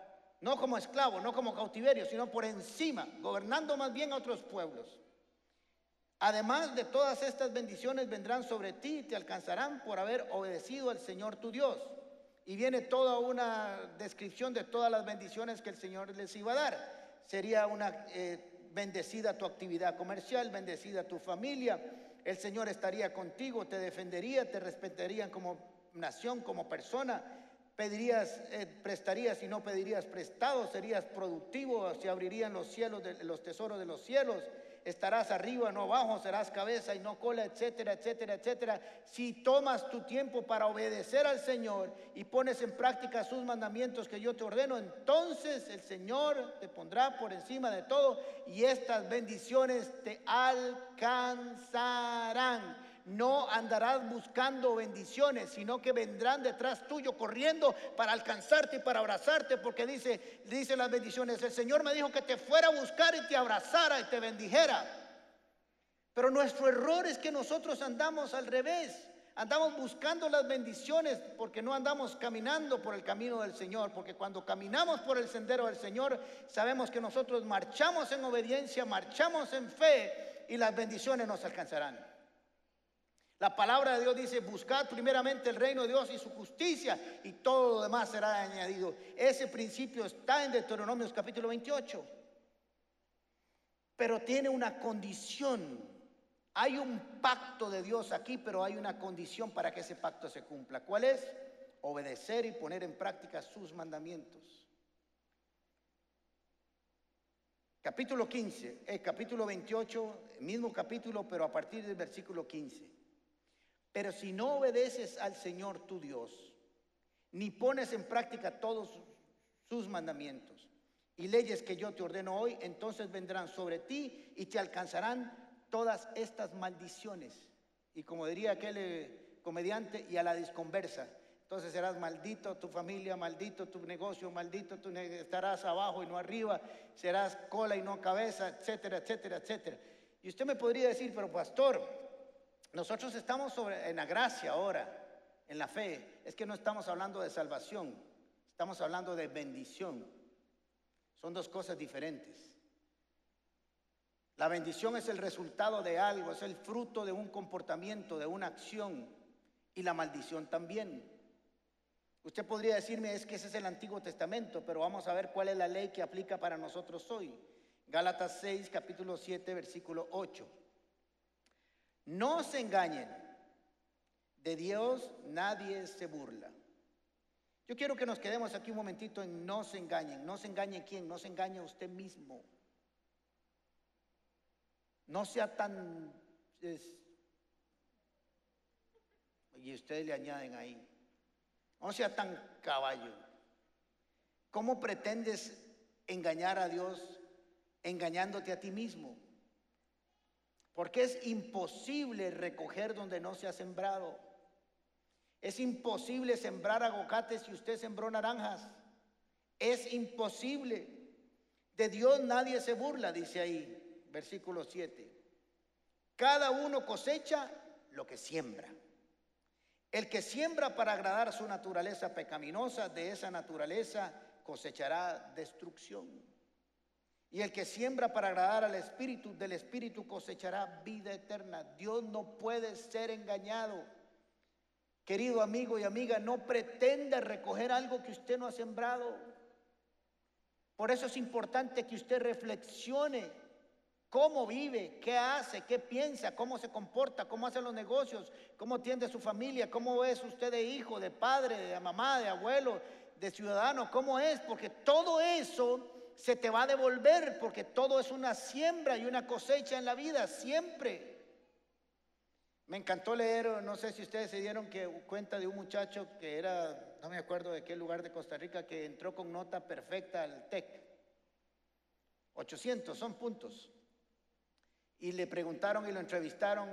no 0.41 0.57
como 0.57 0.77
esclavo, 0.77 1.19
no 1.19 1.33
como 1.33 1.53
cautiverio, 1.53 2.05
sino 2.05 2.27
por 2.27 2.45
encima, 2.45 3.07
gobernando 3.21 3.75
más 3.75 3.91
bien 3.91 4.13
a 4.13 4.17
otros 4.17 4.41
pueblos. 4.41 4.99
Además 6.19 6.73
de 6.75 6.85
todas 6.85 7.21
estas 7.23 7.51
bendiciones 7.51 8.07
vendrán 8.07 8.45
sobre 8.45 8.71
ti 8.71 8.99
y 8.99 9.03
te 9.03 9.17
alcanzarán 9.17 9.83
por 9.83 9.99
haber 9.99 10.25
obedecido 10.31 10.89
al 10.89 10.99
Señor 10.99 11.35
tu 11.35 11.51
Dios. 11.51 11.77
Y 12.45 12.55
viene 12.55 12.79
toda 12.79 13.19
una 13.19 13.91
descripción 13.97 14.53
de 14.53 14.63
todas 14.63 14.89
las 14.89 15.03
bendiciones 15.03 15.61
que 15.61 15.71
el 15.71 15.77
Señor 15.77 16.15
les 16.15 16.33
iba 16.37 16.53
a 16.53 16.55
dar. 16.55 17.23
Sería 17.25 17.67
una 17.67 18.05
eh, 18.13 18.52
bendecida 18.73 19.37
tu 19.37 19.45
actividad 19.45 19.95
comercial, 19.95 20.49
bendecida 20.49 21.03
tu 21.03 21.19
familia. 21.19 21.79
El 22.25 22.37
Señor 22.37 22.69
estaría 22.69 23.13
contigo, 23.13 23.67
te 23.67 23.77
defendería, 23.77 24.49
te 24.49 24.59
respetarían 24.59 25.29
como 25.29 25.57
nación, 25.93 26.41
como 26.41 26.67
persona. 26.67 27.21
Pedirías, 27.75 28.41
eh, 28.51 28.67
prestarías 28.83 29.41
y 29.41 29.47
no 29.47 29.63
pedirías 29.63 30.05
prestado, 30.05 30.67
serías 30.71 31.05
productivo, 31.05 31.93
se 31.95 32.07
abrirían 32.07 32.53
los 32.53 32.67
cielos, 32.67 33.03
de, 33.03 33.23
los 33.23 33.41
tesoros 33.41 33.79
de 33.79 33.85
los 33.85 34.03
cielos 34.03 34.43
estarás 34.85 35.31
arriba, 35.31 35.71
no 35.71 35.83
abajo, 35.83 36.19
serás 36.19 36.51
cabeza 36.51 36.93
y 36.93 36.99
no 36.99 37.19
cola, 37.19 37.45
etcétera, 37.45 37.93
etcétera, 37.93 38.33
etcétera. 38.33 38.81
Si 39.05 39.43
tomas 39.43 39.89
tu 39.89 40.01
tiempo 40.01 40.43
para 40.43 40.67
obedecer 40.67 41.25
al 41.25 41.39
Señor 41.39 41.93
y 42.15 42.23
pones 42.25 42.61
en 42.61 42.75
práctica 42.75 43.23
sus 43.23 43.43
mandamientos 43.43 44.09
que 44.09 44.19
yo 44.19 44.35
te 44.35 44.43
ordeno, 44.43 44.77
entonces 44.77 45.69
el 45.69 45.81
Señor 45.81 46.55
te 46.59 46.67
pondrá 46.67 47.17
por 47.17 47.31
encima 47.33 47.71
de 47.71 47.83
todo 47.83 48.19
y 48.47 48.65
estas 48.65 49.07
bendiciones 49.09 49.93
te 50.03 50.21
alcanzarán. 50.25 51.63
No 53.05 53.49
andarás 53.49 54.09
buscando 54.09 54.75
bendiciones, 54.75 55.49
sino 55.49 55.81
que 55.81 55.91
vendrán 55.91 56.41
detrás 56.41 56.87
tuyo 56.87 57.17
corriendo 57.17 57.75
para 57.97 58.13
alcanzarte 58.13 58.77
y 58.77 58.79
para 58.79 58.99
abrazarte, 58.99 59.57
porque 59.57 59.85
dice, 59.85 60.41
dice 60.45 60.77
las 60.77 60.89
bendiciones, 60.89 61.41
el 61.43 61.51
Señor 61.51 61.83
me 61.83 61.93
dijo 61.93 62.09
que 62.11 62.21
te 62.21 62.37
fuera 62.37 62.69
a 62.69 62.79
buscar 62.79 63.13
y 63.13 63.27
te 63.27 63.35
abrazara 63.35 63.99
y 63.99 64.05
te 64.05 64.21
bendijera. 64.21 64.85
Pero 66.13 66.31
nuestro 66.31 66.69
error 66.69 67.05
es 67.05 67.17
que 67.17 67.31
nosotros 67.31 67.81
andamos 67.81 68.33
al 68.33 68.47
revés. 68.47 69.09
Andamos 69.35 69.75
buscando 69.75 70.29
las 70.29 70.47
bendiciones 70.47 71.17
porque 71.37 71.63
no 71.63 71.73
andamos 71.73 72.15
caminando 72.17 72.81
por 72.81 72.93
el 72.93 73.03
camino 73.03 73.41
del 73.41 73.55
Señor, 73.55 73.91
porque 73.91 74.13
cuando 74.13 74.45
caminamos 74.45 75.01
por 75.01 75.17
el 75.17 75.27
sendero 75.27 75.65
del 75.65 75.75
Señor, 75.75 76.19
sabemos 76.47 76.91
que 76.91 77.01
nosotros 77.01 77.43
marchamos 77.43 78.11
en 78.11 78.23
obediencia, 78.23 78.85
marchamos 78.85 79.51
en 79.53 79.69
fe 79.71 80.45
y 80.49 80.57
las 80.57 80.75
bendiciones 80.75 81.27
nos 81.27 81.43
alcanzarán. 81.43 82.12
La 83.43 83.53
palabra 83.53 83.97
de 83.97 84.03
Dios 84.03 84.15
dice, 84.15 84.39
buscad 84.39 84.87
primeramente 84.87 85.49
el 85.49 85.57
reino 85.57 85.81
de 85.81 85.89
Dios 85.89 86.09
y 86.09 86.17
su 86.17 86.29
justicia 86.29 86.97
y 87.25 87.33
todo 87.33 87.73
lo 87.73 87.81
demás 87.81 88.07
será 88.07 88.41
añadido. 88.41 88.95
Ese 89.17 89.49
principio 89.49 90.05
está 90.05 90.45
en 90.45 90.53
Deuteronomios 90.53 91.11
capítulo 91.11 91.49
28. 91.49 92.05
Pero 93.97 94.21
tiene 94.21 94.47
una 94.47 94.79
condición. 94.79 95.77
Hay 96.53 96.77
un 96.77 97.19
pacto 97.21 97.69
de 97.69 97.83
Dios 97.83 98.13
aquí, 98.13 98.37
pero 98.37 98.63
hay 98.63 98.77
una 98.77 98.97
condición 98.97 99.51
para 99.51 99.73
que 99.73 99.81
ese 99.81 99.97
pacto 99.97 100.29
se 100.29 100.43
cumpla. 100.43 100.79
¿Cuál 100.79 101.03
es? 101.03 101.29
Obedecer 101.81 102.45
y 102.45 102.53
poner 102.53 102.81
en 102.81 102.97
práctica 102.97 103.41
sus 103.41 103.73
mandamientos. 103.73 104.65
Capítulo 107.81 108.29
15, 108.29 108.83
el 108.87 109.01
capítulo 109.01 109.45
28, 109.45 110.37
mismo 110.39 110.71
capítulo, 110.71 111.27
pero 111.27 111.43
a 111.43 111.51
partir 111.51 111.85
del 111.85 111.97
versículo 111.97 112.47
15. 112.47 113.02
Pero 113.93 114.11
si 114.11 114.33
no 114.33 114.57
obedeces 114.57 115.17
al 115.19 115.35
Señor 115.35 115.85
tu 115.85 115.99
Dios, 115.99 116.53
ni 117.31 117.51
pones 117.51 117.93
en 117.93 118.03
práctica 118.03 118.59
todos 118.59 118.89
sus 119.69 119.87
mandamientos 119.87 120.67
y 121.15 121.27
leyes 121.27 121.61
que 121.61 121.77
yo 121.77 121.93
te 121.93 122.03
ordeno 122.03 122.35
hoy, 122.35 122.57
entonces 122.59 123.11
vendrán 123.11 123.47
sobre 123.47 123.79
ti 123.79 124.33
y 124.35 124.47
te 124.47 124.59
alcanzarán 124.59 125.31
todas 125.69 126.09
estas 126.15 126.53
maldiciones. 126.55 127.47
Y 127.93 128.03
como 128.03 128.25
diría 128.25 128.51
aquel 128.51 128.77
eh, 128.77 129.37
comediante, 129.43 130.05
y 130.09 130.17
a 130.17 130.23
la 130.23 130.35
disconversa. 130.35 131.07
Entonces 131.43 131.71
serás 131.71 131.99
maldito 131.99 132.57
tu 132.57 132.67
familia, 132.67 133.15
maldito 133.15 133.67
tu 133.67 133.85
negocio, 133.85 134.31
maldito 134.31 134.79
tu 134.79 134.89
estarás 134.89 135.65
abajo 135.65 136.01
y 136.01 136.07
no 136.07 136.17
arriba, 136.17 136.59
serás 136.95 137.35
cola 137.49 137.75
y 137.75 137.83
no 137.83 138.01
cabeza, 138.01 138.47
etcétera, 138.47 138.97
etcétera, 138.97 139.37
etcétera. 139.37 139.77
Y 140.23 140.29
usted 140.29 140.45
me 140.45 140.55
podría 140.55 140.87
decir, 140.87 141.13
pero 141.13 141.31
pastor, 141.31 142.02
nosotros 142.73 143.13
estamos 143.13 143.53
sobre, 143.53 143.89
en 143.89 143.95
la 143.95 144.05
gracia 144.05 144.51
ahora, 144.51 144.89
en 145.47 145.57
la 145.57 145.67
fe. 145.67 146.21
Es 146.25 146.35
que 146.35 146.45
no 146.45 146.55
estamos 146.55 146.87
hablando 146.87 147.21
de 147.21 147.29
salvación, 147.29 147.95
estamos 148.49 148.81
hablando 148.81 149.15
de 149.15 149.27
bendición. 149.27 150.05
Son 151.21 151.33
dos 151.33 151.47
cosas 151.49 151.77
diferentes. 151.77 152.51
La 154.37 154.47
bendición 154.47 154.97
es 154.97 155.07
el 155.07 155.19
resultado 155.19 155.83
de 155.83 155.99
algo, 155.99 156.31
es 156.31 156.41
el 156.41 156.55
fruto 156.55 157.05
de 157.05 157.11
un 157.11 157.29
comportamiento, 157.29 158.17
de 158.17 158.25
una 158.25 158.47
acción. 158.47 159.07
Y 159.75 159.83
la 159.83 159.93
maldición 159.93 160.47
también. 160.47 161.03
Usted 162.23 162.45
podría 162.45 162.75
decirme, 162.75 163.13
es 163.13 163.25
que 163.25 163.35
ese 163.35 163.47
es 163.47 163.55
el 163.55 163.65
Antiguo 163.65 164.01
Testamento, 164.01 164.63
pero 164.65 164.79
vamos 164.79 165.07
a 165.07 165.13
ver 165.13 165.31
cuál 165.31 165.49
es 165.49 165.57
la 165.57 165.67
ley 165.67 165.89
que 165.89 166.01
aplica 166.01 166.39
para 166.39 166.57
nosotros 166.57 167.09
hoy. 167.11 167.33
Gálatas 167.87 168.39
6, 168.41 168.69
capítulo 168.71 169.17
7, 169.17 169.53
versículo 169.53 170.07
8. 170.11 170.47
No 172.05 172.43
se 172.43 172.59
engañen, 172.59 173.09
de 174.43 174.55
Dios 174.55 175.11
nadie 175.25 175.87
se 175.87 176.07
burla. 176.07 176.51
Yo 177.67 177.77
quiero 177.77 177.95
que 177.95 178.05
nos 178.05 178.19
quedemos 178.19 178.53
aquí 178.53 178.71
un 178.71 178.77
momentito 178.77 179.23
en 179.23 179.45
no 179.45 179.63
se 179.63 179.77
engañen. 179.77 180.25
No 180.25 180.37
se 180.37 180.47
engañe 180.47 180.83
quién, 180.83 181.07
no 181.07 181.17
se 181.17 181.27
engañe 181.27 181.61
usted 181.61 181.89
mismo. 181.89 182.43
No 185.07 185.25
sea 185.25 185.55
tan... 185.55 186.13
y 189.55 189.73
ustedes 189.73 190.05
le 190.05 190.13
añaden 190.13 190.55
ahí. 190.55 190.87
No 191.79 191.93
sea 191.93 192.13
tan 192.13 192.59
caballo. 192.61 193.13
¿Cómo 194.51 194.79
pretendes 194.79 195.57
engañar 196.05 196.59
a 196.59 196.67
Dios 196.67 197.19
engañándote 197.81 198.51
a 198.51 198.59
ti 198.59 198.71
mismo? 198.71 199.17
Porque 200.73 201.03
es 201.03 201.25
imposible 201.25 202.31
recoger 202.31 202.93
donde 202.93 203.19
no 203.19 203.35
se 203.35 203.47
ha 203.47 203.53
sembrado. 203.53 204.19
Es 205.41 205.59
imposible 205.59 206.37
sembrar 206.37 206.83
aguacates 206.83 207.43
si 207.43 207.53
usted 207.53 207.77
sembró 207.77 208.09
naranjas. 208.09 208.67
Es 209.59 209.93
imposible. 209.93 210.87
De 211.75 211.89
Dios 211.89 212.21
nadie 212.21 212.59
se 212.61 212.73
burla, 212.73 213.11
dice 213.11 213.39
ahí, 213.39 214.03
versículo 214.09 214.63
7. 214.63 215.11
Cada 216.15 216.51
uno 216.51 216.85
cosecha 216.85 217.51
lo 217.91 218.05
que 218.05 218.17
siembra. 218.17 218.69
El 219.91 220.09
que 220.09 220.21
siembra 220.21 220.75
para 220.75 220.93
agradar 220.93 221.31
su 221.33 221.47
naturaleza 221.47 222.15
pecaminosa, 222.15 222.89
de 222.89 223.11
esa 223.11 223.29
naturaleza 223.29 224.11
cosechará 224.43 225.31
destrucción. 225.35 226.32
Y 227.33 227.41
el 227.41 227.51
que 227.51 227.65
siembra 227.65 228.13
para 228.13 228.27
agradar 228.27 228.63
al 228.63 228.75
Espíritu, 228.75 229.35
del 229.35 229.53
Espíritu 229.53 230.07
cosechará 230.07 230.83
vida 230.85 231.11
eterna. 231.11 231.63
Dios 231.79 232.03
no 232.03 232.37
puede 232.37 232.75
ser 232.75 233.09
engañado. 233.09 233.83
Querido 235.03 235.41
amigo 235.41 235.79
y 235.79 235.83
amiga, 235.83 236.19
no 236.19 236.45
pretenda 236.45 237.19
recoger 237.21 237.71
algo 237.71 238.03
que 238.03 238.11
usted 238.11 238.37
no 238.37 238.45
ha 238.45 238.51
sembrado. 238.51 239.17
Por 240.75 240.91
eso 240.91 241.07
es 241.07 241.17
importante 241.17 241.87
que 241.87 241.95
usted 241.95 242.21
reflexione 242.21 243.31
cómo 244.11 244.45
vive, 244.45 244.99
qué 245.01 245.17
hace, 245.17 245.61
qué 245.61 245.79
piensa, 245.79 246.35
cómo 246.35 246.59
se 246.59 246.69
comporta, 246.69 247.25
cómo 247.25 247.47
hace 247.47 247.61
los 247.61 247.73
negocios, 247.73 248.31
cómo 248.57 248.75
atiende 248.75 249.07
a 249.07 249.09
su 249.09 249.19
familia, 249.19 249.71
cómo 249.71 250.05
es 250.05 250.23
usted 250.23 250.51
de 250.51 250.61
hijo, 250.61 250.99
de 250.99 251.09
padre, 251.09 251.57
de 251.57 251.79
mamá, 251.79 252.19
de 252.19 252.29
abuelo, 252.29 252.79
de 253.19 253.31
ciudadano, 253.31 253.89
cómo 253.89 254.19
es, 254.19 254.39
porque 254.41 254.69
todo 254.69 255.19
eso 255.19 255.92
se 256.15 256.35
te 256.35 256.49
va 256.49 256.63
a 256.63 256.67
devolver, 256.67 257.37
porque 257.39 257.63
todo 257.63 257.99
es 257.99 258.11
una 258.11 258.35
siembra 258.35 258.97
y 258.97 259.05
una 259.05 259.27
cosecha 259.27 259.77
en 259.77 259.85
la 259.85 259.95
vida, 259.95 260.27
siempre. 260.27 261.13
Me 262.67 262.77
encantó 262.77 263.15
leer, 263.15 263.61
no 263.63 263.75
sé 263.75 263.91
si 263.91 264.03
ustedes 264.03 264.31
se 264.31 264.39
dieron 264.39 264.69
cuenta 265.05 265.37
de 265.39 265.47
un 265.47 265.55
muchacho 265.55 266.07
que 266.19 266.37
era, 266.37 266.97
no 267.01 267.09
me 267.09 267.17
acuerdo 267.17 267.51
de 267.51 267.63
qué 267.63 267.75
lugar 267.75 268.01
de 268.01 268.11
Costa 268.11 268.37
Rica, 268.37 268.65
que 268.65 268.85
entró 268.85 269.13
con 269.13 269.31
nota 269.31 269.67
perfecta 269.67 270.23
al 270.23 270.47
TEC. 270.49 270.81
800 272.35 272.97
son 272.97 273.13
puntos 273.15 273.69
y 274.99 275.11
le 275.11 275.27
preguntaron 275.27 275.87
y 275.87 275.91
lo 275.91 275.99
entrevistaron 275.99 276.69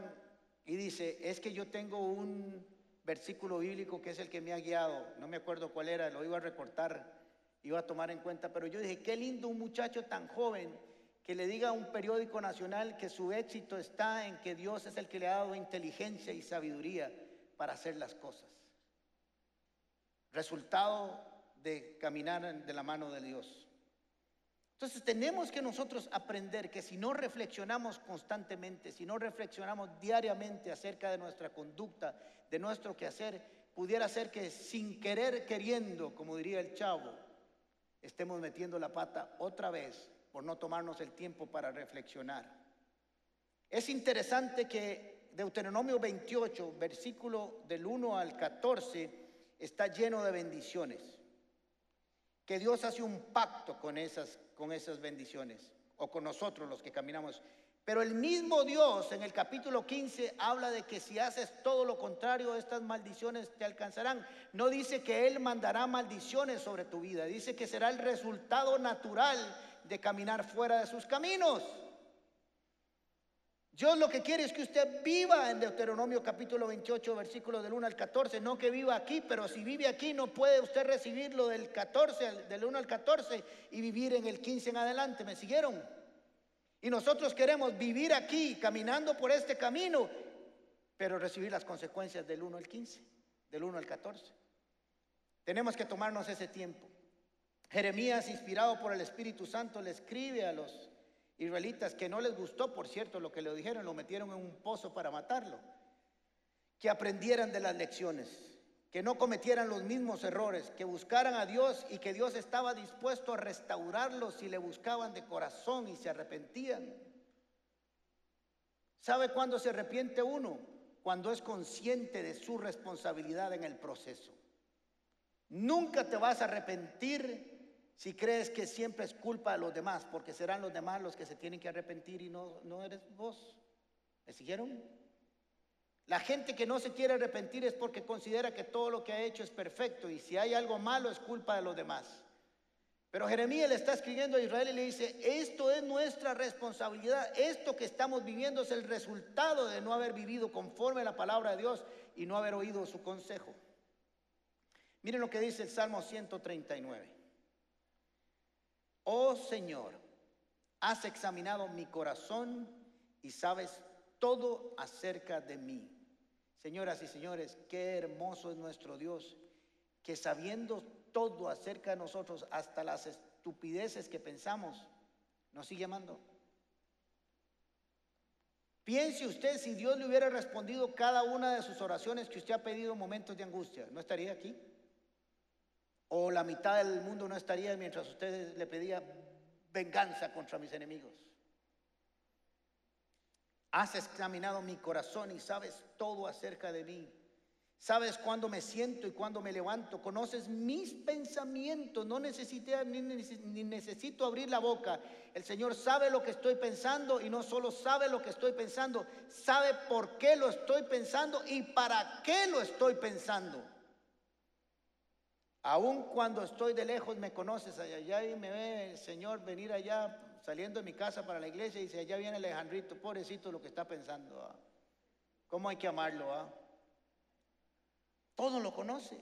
y 0.64 0.76
dice, 0.76 1.18
es 1.20 1.40
que 1.40 1.52
yo 1.52 1.68
tengo 1.68 1.98
un 1.98 2.64
versículo 3.04 3.58
bíblico 3.58 4.00
que 4.00 4.10
es 4.10 4.18
el 4.20 4.30
que 4.30 4.40
me 4.40 4.52
ha 4.52 4.60
guiado, 4.60 5.04
no 5.18 5.26
me 5.26 5.38
acuerdo 5.38 5.70
cuál 5.70 5.88
era, 5.88 6.10
lo 6.10 6.24
iba 6.24 6.36
a 6.36 6.40
recortar, 6.40 7.19
iba 7.62 7.78
a 7.78 7.86
tomar 7.86 8.10
en 8.10 8.20
cuenta, 8.20 8.52
pero 8.52 8.66
yo 8.66 8.80
dije, 8.80 9.02
qué 9.02 9.16
lindo 9.16 9.48
un 9.48 9.58
muchacho 9.58 10.04
tan 10.04 10.28
joven 10.28 10.74
que 11.22 11.34
le 11.34 11.46
diga 11.46 11.68
a 11.68 11.72
un 11.72 11.92
periódico 11.92 12.40
nacional 12.40 12.96
que 12.96 13.08
su 13.08 13.32
éxito 13.32 13.76
está 13.78 14.26
en 14.26 14.38
que 14.40 14.54
Dios 14.54 14.86
es 14.86 14.96
el 14.96 15.08
que 15.08 15.18
le 15.18 15.28
ha 15.28 15.36
dado 15.36 15.54
inteligencia 15.54 16.32
y 16.32 16.42
sabiduría 16.42 17.12
para 17.56 17.74
hacer 17.74 17.96
las 17.96 18.14
cosas. 18.14 18.48
Resultado 20.32 21.20
de 21.62 21.98
caminar 21.98 22.64
de 22.64 22.72
la 22.72 22.82
mano 22.82 23.10
de 23.10 23.20
Dios. 23.20 23.66
Entonces 24.72 25.04
tenemos 25.04 25.52
que 25.52 25.60
nosotros 25.60 26.08
aprender 26.10 26.70
que 26.70 26.80
si 26.80 26.96
no 26.96 27.12
reflexionamos 27.12 27.98
constantemente, 27.98 28.92
si 28.92 29.04
no 29.04 29.18
reflexionamos 29.18 29.90
diariamente 30.00 30.72
acerca 30.72 31.10
de 31.10 31.18
nuestra 31.18 31.50
conducta, 31.50 32.14
de 32.50 32.58
nuestro 32.58 32.96
quehacer, 32.96 33.42
pudiera 33.74 34.08
ser 34.08 34.30
que 34.30 34.50
sin 34.50 34.98
querer 34.98 35.44
queriendo, 35.44 36.14
como 36.14 36.34
diría 36.34 36.60
el 36.60 36.74
chavo, 36.74 37.12
estemos 38.02 38.40
metiendo 38.40 38.78
la 38.78 38.92
pata 38.92 39.36
otra 39.38 39.70
vez 39.70 40.10
por 40.32 40.44
no 40.44 40.58
tomarnos 40.58 41.00
el 41.00 41.12
tiempo 41.12 41.46
para 41.46 41.70
reflexionar. 41.70 42.44
Es 43.68 43.88
interesante 43.88 44.66
que 44.66 45.28
Deuteronomio 45.32 45.98
28, 45.98 46.76
versículo 46.78 47.62
del 47.66 47.86
1 47.86 48.18
al 48.18 48.36
14, 48.36 49.10
está 49.58 49.86
lleno 49.88 50.24
de 50.24 50.32
bendiciones 50.32 51.20
que 52.50 52.58
Dios 52.58 52.82
hace 52.84 53.00
un 53.00 53.32
pacto 53.32 53.78
con 53.78 53.96
esas, 53.96 54.40
con 54.56 54.72
esas 54.72 54.98
bendiciones, 55.00 55.70
o 55.98 56.10
con 56.10 56.24
nosotros 56.24 56.68
los 56.68 56.82
que 56.82 56.90
caminamos. 56.90 57.40
Pero 57.90 58.02
el 58.02 58.14
mismo 58.14 58.62
Dios 58.62 59.10
en 59.10 59.24
el 59.24 59.32
capítulo 59.32 59.84
15 59.84 60.36
habla 60.38 60.70
de 60.70 60.82
que 60.82 61.00
si 61.00 61.18
haces 61.18 61.52
todo 61.64 61.84
lo 61.84 61.98
contrario, 61.98 62.54
estas 62.54 62.82
maldiciones 62.82 63.48
te 63.58 63.64
alcanzarán. 63.64 64.24
No 64.52 64.68
dice 64.68 65.02
que 65.02 65.26
Él 65.26 65.40
mandará 65.40 65.88
maldiciones 65.88 66.62
sobre 66.62 66.84
tu 66.84 67.00
vida, 67.00 67.24
dice 67.24 67.56
que 67.56 67.66
será 67.66 67.90
el 67.90 67.98
resultado 67.98 68.78
natural 68.78 69.36
de 69.88 69.98
caminar 69.98 70.44
fuera 70.44 70.78
de 70.78 70.86
sus 70.86 71.04
caminos. 71.04 71.64
Dios 73.72 73.98
lo 73.98 74.08
que 74.08 74.22
quiere 74.22 74.44
es 74.44 74.52
que 74.52 74.62
usted 74.62 75.02
viva 75.02 75.50
en 75.50 75.58
Deuteronomio 75.58 76.22
capítulo 76.22 76.68
28, 76.68 77.16
versículo 77.16 77.60
del 77.60 77.72
1 77.72 77.88
al 77.88 77.96
14. 77.96 78.38
No 78.38 78.56
que 78.56 78.70
viva 78.70 78.94
aquí, 78.94 79.20
pero 79.20 79.48
si 79.48 79.64
vive 79.64 79.88
aquí 79.88 80.14
no 80.14 80.28
puede 80.28 80.60
usted 80.60 80.86
recibirlo 80.86 81.48
del 81.48 81.72
14, 81.72 82.44
del 82.44 82.64
1 82.64 82.78
al 82.78 82.86
14 82.86 83.42
y 83.72 83.80
vivir 83.80 84.14
en 84.14 84.28
el 84.28 84.40
15 84.40 84.70
en 84.70 84.76
adelante. 84.76 85.24
¿Me 85.24 85.34
siguieron? 85.34 85.99
Y 86.82 86.88
nosotros 86.88 87.34
queremos 87.34 87.76
vivir 87.76 88.12
aquí, 88.14 88.56
caminando 88.56 89.16
por 89.16 89.30
este 89.30 89.56
camino, 89.56 90.08
pero 90.96 91.18
recibir 91.18 91.50
las 91.50 91.64
consecuencias 91.64 92.26
del 92.26 92.42
1 92.42 92.56
al 92.56 92.68
15, 92.68 93.00
del 93.50 93.64
1 93.64 93.78
al 93.78 93.86
14. 93.86 94.32
Tenemos 95.44 95.76
que 95.76 95.84
tomarnos 95.84 96.28
ese 96.28 96.48
tiempo. 96.48 96.88
Jeremías, 97.68 98.28
inspirado 98.28 98.80
por 98.80 98.92
el 98.92 99.00
Espíritu 99.00 99.46
Santo, 99.46 99.80
le 99.82 99.90
escribe 99.90 100.46
a 100.46 100.52
los 100.52 100.90
israelitas 101.38 101.94
que 101.94 102.08
no 102.08 102.20
les 102.20 102.34
gustó, 102.34 102.74
por 102.74 102.88
cierto, 102.88 103.20
lo 103.20 103.30
que 103.30 103.42
le 103.42 103.54
dijeron, 103.54 103.84
lo 103.84 103.94
metieron 103.94 104.30
en 104.30 104.36
un 104.36 104.56
pozo 104.56 104.92
para 104.92 105.10
matarlo. 105.10 105.58
Que 106.78 106.88
aprendieran 106.90 107.52
de 107.52 107.60
las 107.60 107.76
lecciones, 107.76 108.49
que 108.90 109.02
no 109.02 109.16
cometieran 109.16 109.68
los 109.68 109.84
mismos 109.84 110.24
errores, 110.24 110.72
que 110.76 110.84
buscaran 110.84 111.34
a 111.34 111.46
Dios 111.46 111.86
y 111.90 111.98
que 111.98 112.12
Dios 112.12 112.34
estaba 112.34 112.74
dispuesto 112.74 113.34
a 113.34 113.36
restaurarlos 113.36 114.34
si 114.34 114.48
le 114.48 114.58
buscaban 114.58 115.14
de 115.14 115.24
corazón 115.24 115.88
y 115.88 115.94
se 115.94 116.10
arrepentían. 116.10 116.92
¿Sabe 118.98 119.28
cuándo 119.30 119.58
se 119.58 119.70
arrepiente 119.70 120.22
uno? 120.22 120.58
Cuando 121.02 121.30
es 121.30 121.40
consciente 121.40 122.22
de 122.22 122.34
su 122.34 122.58
responsabilidad 122.58 123.52
en 123.54 123.64
el 123.64 123.76
proceso. 123.76 124.32
Nunca 125.48 126.08
te 126.08 126.16
vas 126.16 126.42
a 126.42 126.44
arrepentir 126.44 127.48
si 127.96 128.14
crees 128.14 128.50
que 128.50 128.66
siempre 128.66 129.04
es 129.04 129.14
culpa 129.14 129.52
de 129.52 129.58
los 129.58 129.72
demás, 129.72 130.06
porque 130.10 130.32
serán 130.32 130.62
los 130.62 130.72
demás 130.72 131.00
los 131.00 131.16
que 131.16 131.26
se 131.26 131.36
tienen 131.36 131.60
que 131.60 131.68
arrepentir 131.68 132.22
y 132.22 132.28
no, 132.28 132.60
no 132.64 132.82
eres 132.82 133.00
vos. 133.16 133.54
¿Me 134.26 134.32
siguieron? 134.32 134.82
La 136.10 136.18
gente 136.18 136.56
que 136.56 136.66
no 136.66 136.80
se 136.80 136.90
quiere 136.90 137.14
arrepentir 137.14 137.64
es 137.64 137.72
porque 137.72 138.02
considera 138.04 138.52
que 138.52 138.64
todo 138.64 138.90
lo 138.90 139.04
que 139.04 139.12
ha 139.12 139.22
hecho 139.22 139.44
es 139.44 139.50
perfecto 139.52 140.10
y 140.10 140.18
si 140.18 140.36
hay 140.36 140.54
algo 140.54 140.76
malo 140.76 141.08
es 141.08 141.20
culpa 141.20 141.54
de 141.54 141.62
los 141.62 141.76
demás. 141.76 142.04
Pero 143.12 143.28
Jeremías 143.28 143.68
le 143.68 143.76
está 143.76 143.92
escribiendo 143.92 144.36
a 144.36 144.40
Israel 144.40 144.70
y 144.70 144.72
le 144.72 144.82
dice, 144.86 145.16
esto 145.22 145.70
es 145.70 145.84
nuestra 145.84 146.34
responsabilidad, 146.34 147.32
esto 147.38 147.76
que 147.76 147.84
estamos 147.84 148.24
viviendo 148.24 148.62
es 148.62 148.72
el 148.72 148.82
resultado 148.82 149.68
de 149.68 149.80
no 149.80 149.94
haber 149.94 150.12
vivido 150.12 150.50
conforme 150.50 151.02
a 151.02 151.04
la 151.04 151.14
palabra 151.14 151.52
de 151.52 151.58
Dios 151.58 151.84
y 152.16 152.26
no 152.26 152.36
haber 152.36 152.54
oído 152.54 152.84
su 152.86 153.04
consejo. 153.04 153.54
Miren 155.02 155.20
lo 155.20 155.30
que 155.30 155.38
dice 155.38 155.62
el 155.62 155.70
Salmo 155.70 156.02
139. 156.02 157.08
Oh 159.04 159.36
Señor, 159.36 159.94
has 160.80 161.04
examinado 161.04 161.68
mi 161.68 161.86
corazón 161.86 162.68
y 163.22 163.30
sabes 163.30 163.78
todo 164.18 164.74
acerca 164.76 165.40
de 165.40 165.56
mí. 165.56 165.99
Señoras 166.62 167.02
y 167.02 167.06
señores, 167.06 167.58
qué 167.68 167.96
hermoso 167.96 168.50
es 168.50 168.58
nuestro 168.58 168.98
Dios, 168.98 169.36
que 170.02 170.14
sabiendo 170.14 170.82
todo 171.12 171.48
acerca 171.48 171.90
de 171.90 171.96
nosotros, 171.96 172.46
hasta 172.50 172.84
las 172.84 173.06
estupideces 173.06 174.08
que 174.08 174.20
pensamos, 174.20 174.86
nos 175.52 175.66
sigue 175.66 175.84
amando. 175.84 176.20
Piense 178.84 179.26
usted 179.26 179.56
si 179.56 179.74
Dios 179.74 179.96
le 179.98 180.06
hubiera 180.06 180.28
respondido 180.28 180.94
cada 180.94 181.22
una 181.22 181.54
de 181.54 181.62
sus 181.62 181.80
oraciones 181.80 182.28
que 182.28 182.38
usted 182.38 182.54
ha 182.54 182.62
pedido 182.62 182.92
en 182.92 182.98
momentos 182.98 183.36
de 183.36 183.44
angustia, 183.44 183.86
¿no 183.90 184.00
estaría 184.00 184.32
aquí? 184.32 184.56
O 186.08 186.30
la 186.30 186.44
mitad 186.44 186.84
del 186.84 187.00
mundo 187.02 187.28
no 187.28 187.36
estaría 187.36 187.76
mientras 187.76 188.08
usted 188.08 188.56
le 188.56 188.66
pedía 188.66 189.02
venganza 189.72 190.32
contra 190.32 190.58
mis 190.58 190.72
enemigos. 190.72 191.12
Has 193.72 193.94
examinado 193.94 194.62
mi 194.62 194.76
corazón 194.76 195.30
y 195.30 195.38
sabes 195.38 195.82
todo 195.96 196.26
acerca 196.26 196.72
de 196.72 196.84
mí. 196.84 197.08
Sabes 197.80 198.18
cuándo 198.18 198.46
me 198.46 198.60
siento 198.60 199.06
y 199.06 199.12
cuándo 199.12 199.40
me 199.40 199.52
levanto. 199.52 200.02
Conoces 200.02 200.48
mis 200.48 200.92
pensamientos. 200.92 202.04
No 202.04 202.20
necesité, 202.20 202.84
ni, 202.84 203.00
necesito 203.64 204.26
abrir 204.26 204.50
la 204.50 204.58
boca. 204.58 205.00
El 205.32 205.44
Señor 205.44 205.74
sabe 205.74 206.10
lo 206.10 206.22
que 206.22 206.32
estoy 206.32 206.56
pensando 206.56 207.22
y 207.22 207.30
no 207.30 207.42
solo 207.42 207.70
sabe 207.70 208.10
lo 208.10 208.20
que 208.20 208.30
estoy 208.30 208.52
pensando, 208.52 209.06
sabe 209.28 209.72
por 209.88 210.18
qué 210.18 210.36
lo 210.36 210.50
estoy 210.50 210.82
pensando 210.82 211.42
y 211.46 211.62
para 211.62 212.20
qué 212.22 212.48
lo 212.48 212.60
estoy 212.60 212.96
pensando. 212.96 213.62
Aun 215.62 216.02
cuando 216.04 216.42
estoy 216.42 216.74
de 216.74 216.84
lejos 216.84 217.16
me 217.16 217.32
conoces 217.32 217.78
allá 217.78 218.22
y 218.24 218.36
me 218.36 218.50
ve 218.50 218.90
el 218.90 218.98
Señor 218.98 219.42
venir 219.42 219.72
allá 219.72 220.18
saliendo 220.42 220.80
de 220.80 220.84
mi 220.84 220.92
casa 220.92 221.24
para 221.24 221.40
la 221.40 221.48
iglesia 221.48 221.80
y 221.80 221.84
dice, 221.84 222.00
allá 222.00 222.16
viene 222.16 222.36
Alejandrito, 222.36 222.96
pobrecito 223.00 223.52
lo 223.52 223.60
que 223.60 223.68
está 223.68 223.86
pensando. 223.86 224.40
¿ah? 224.42 224.56
¿Cómo 225.48 225.68
hay 225.68 225.76
que 225.76 225.88
amarlo? 225.88 226.32
Ah? 226.32 226.48
Todo 228.34 228.60
lo 228.60 228.72
conoce. 228.72 229.20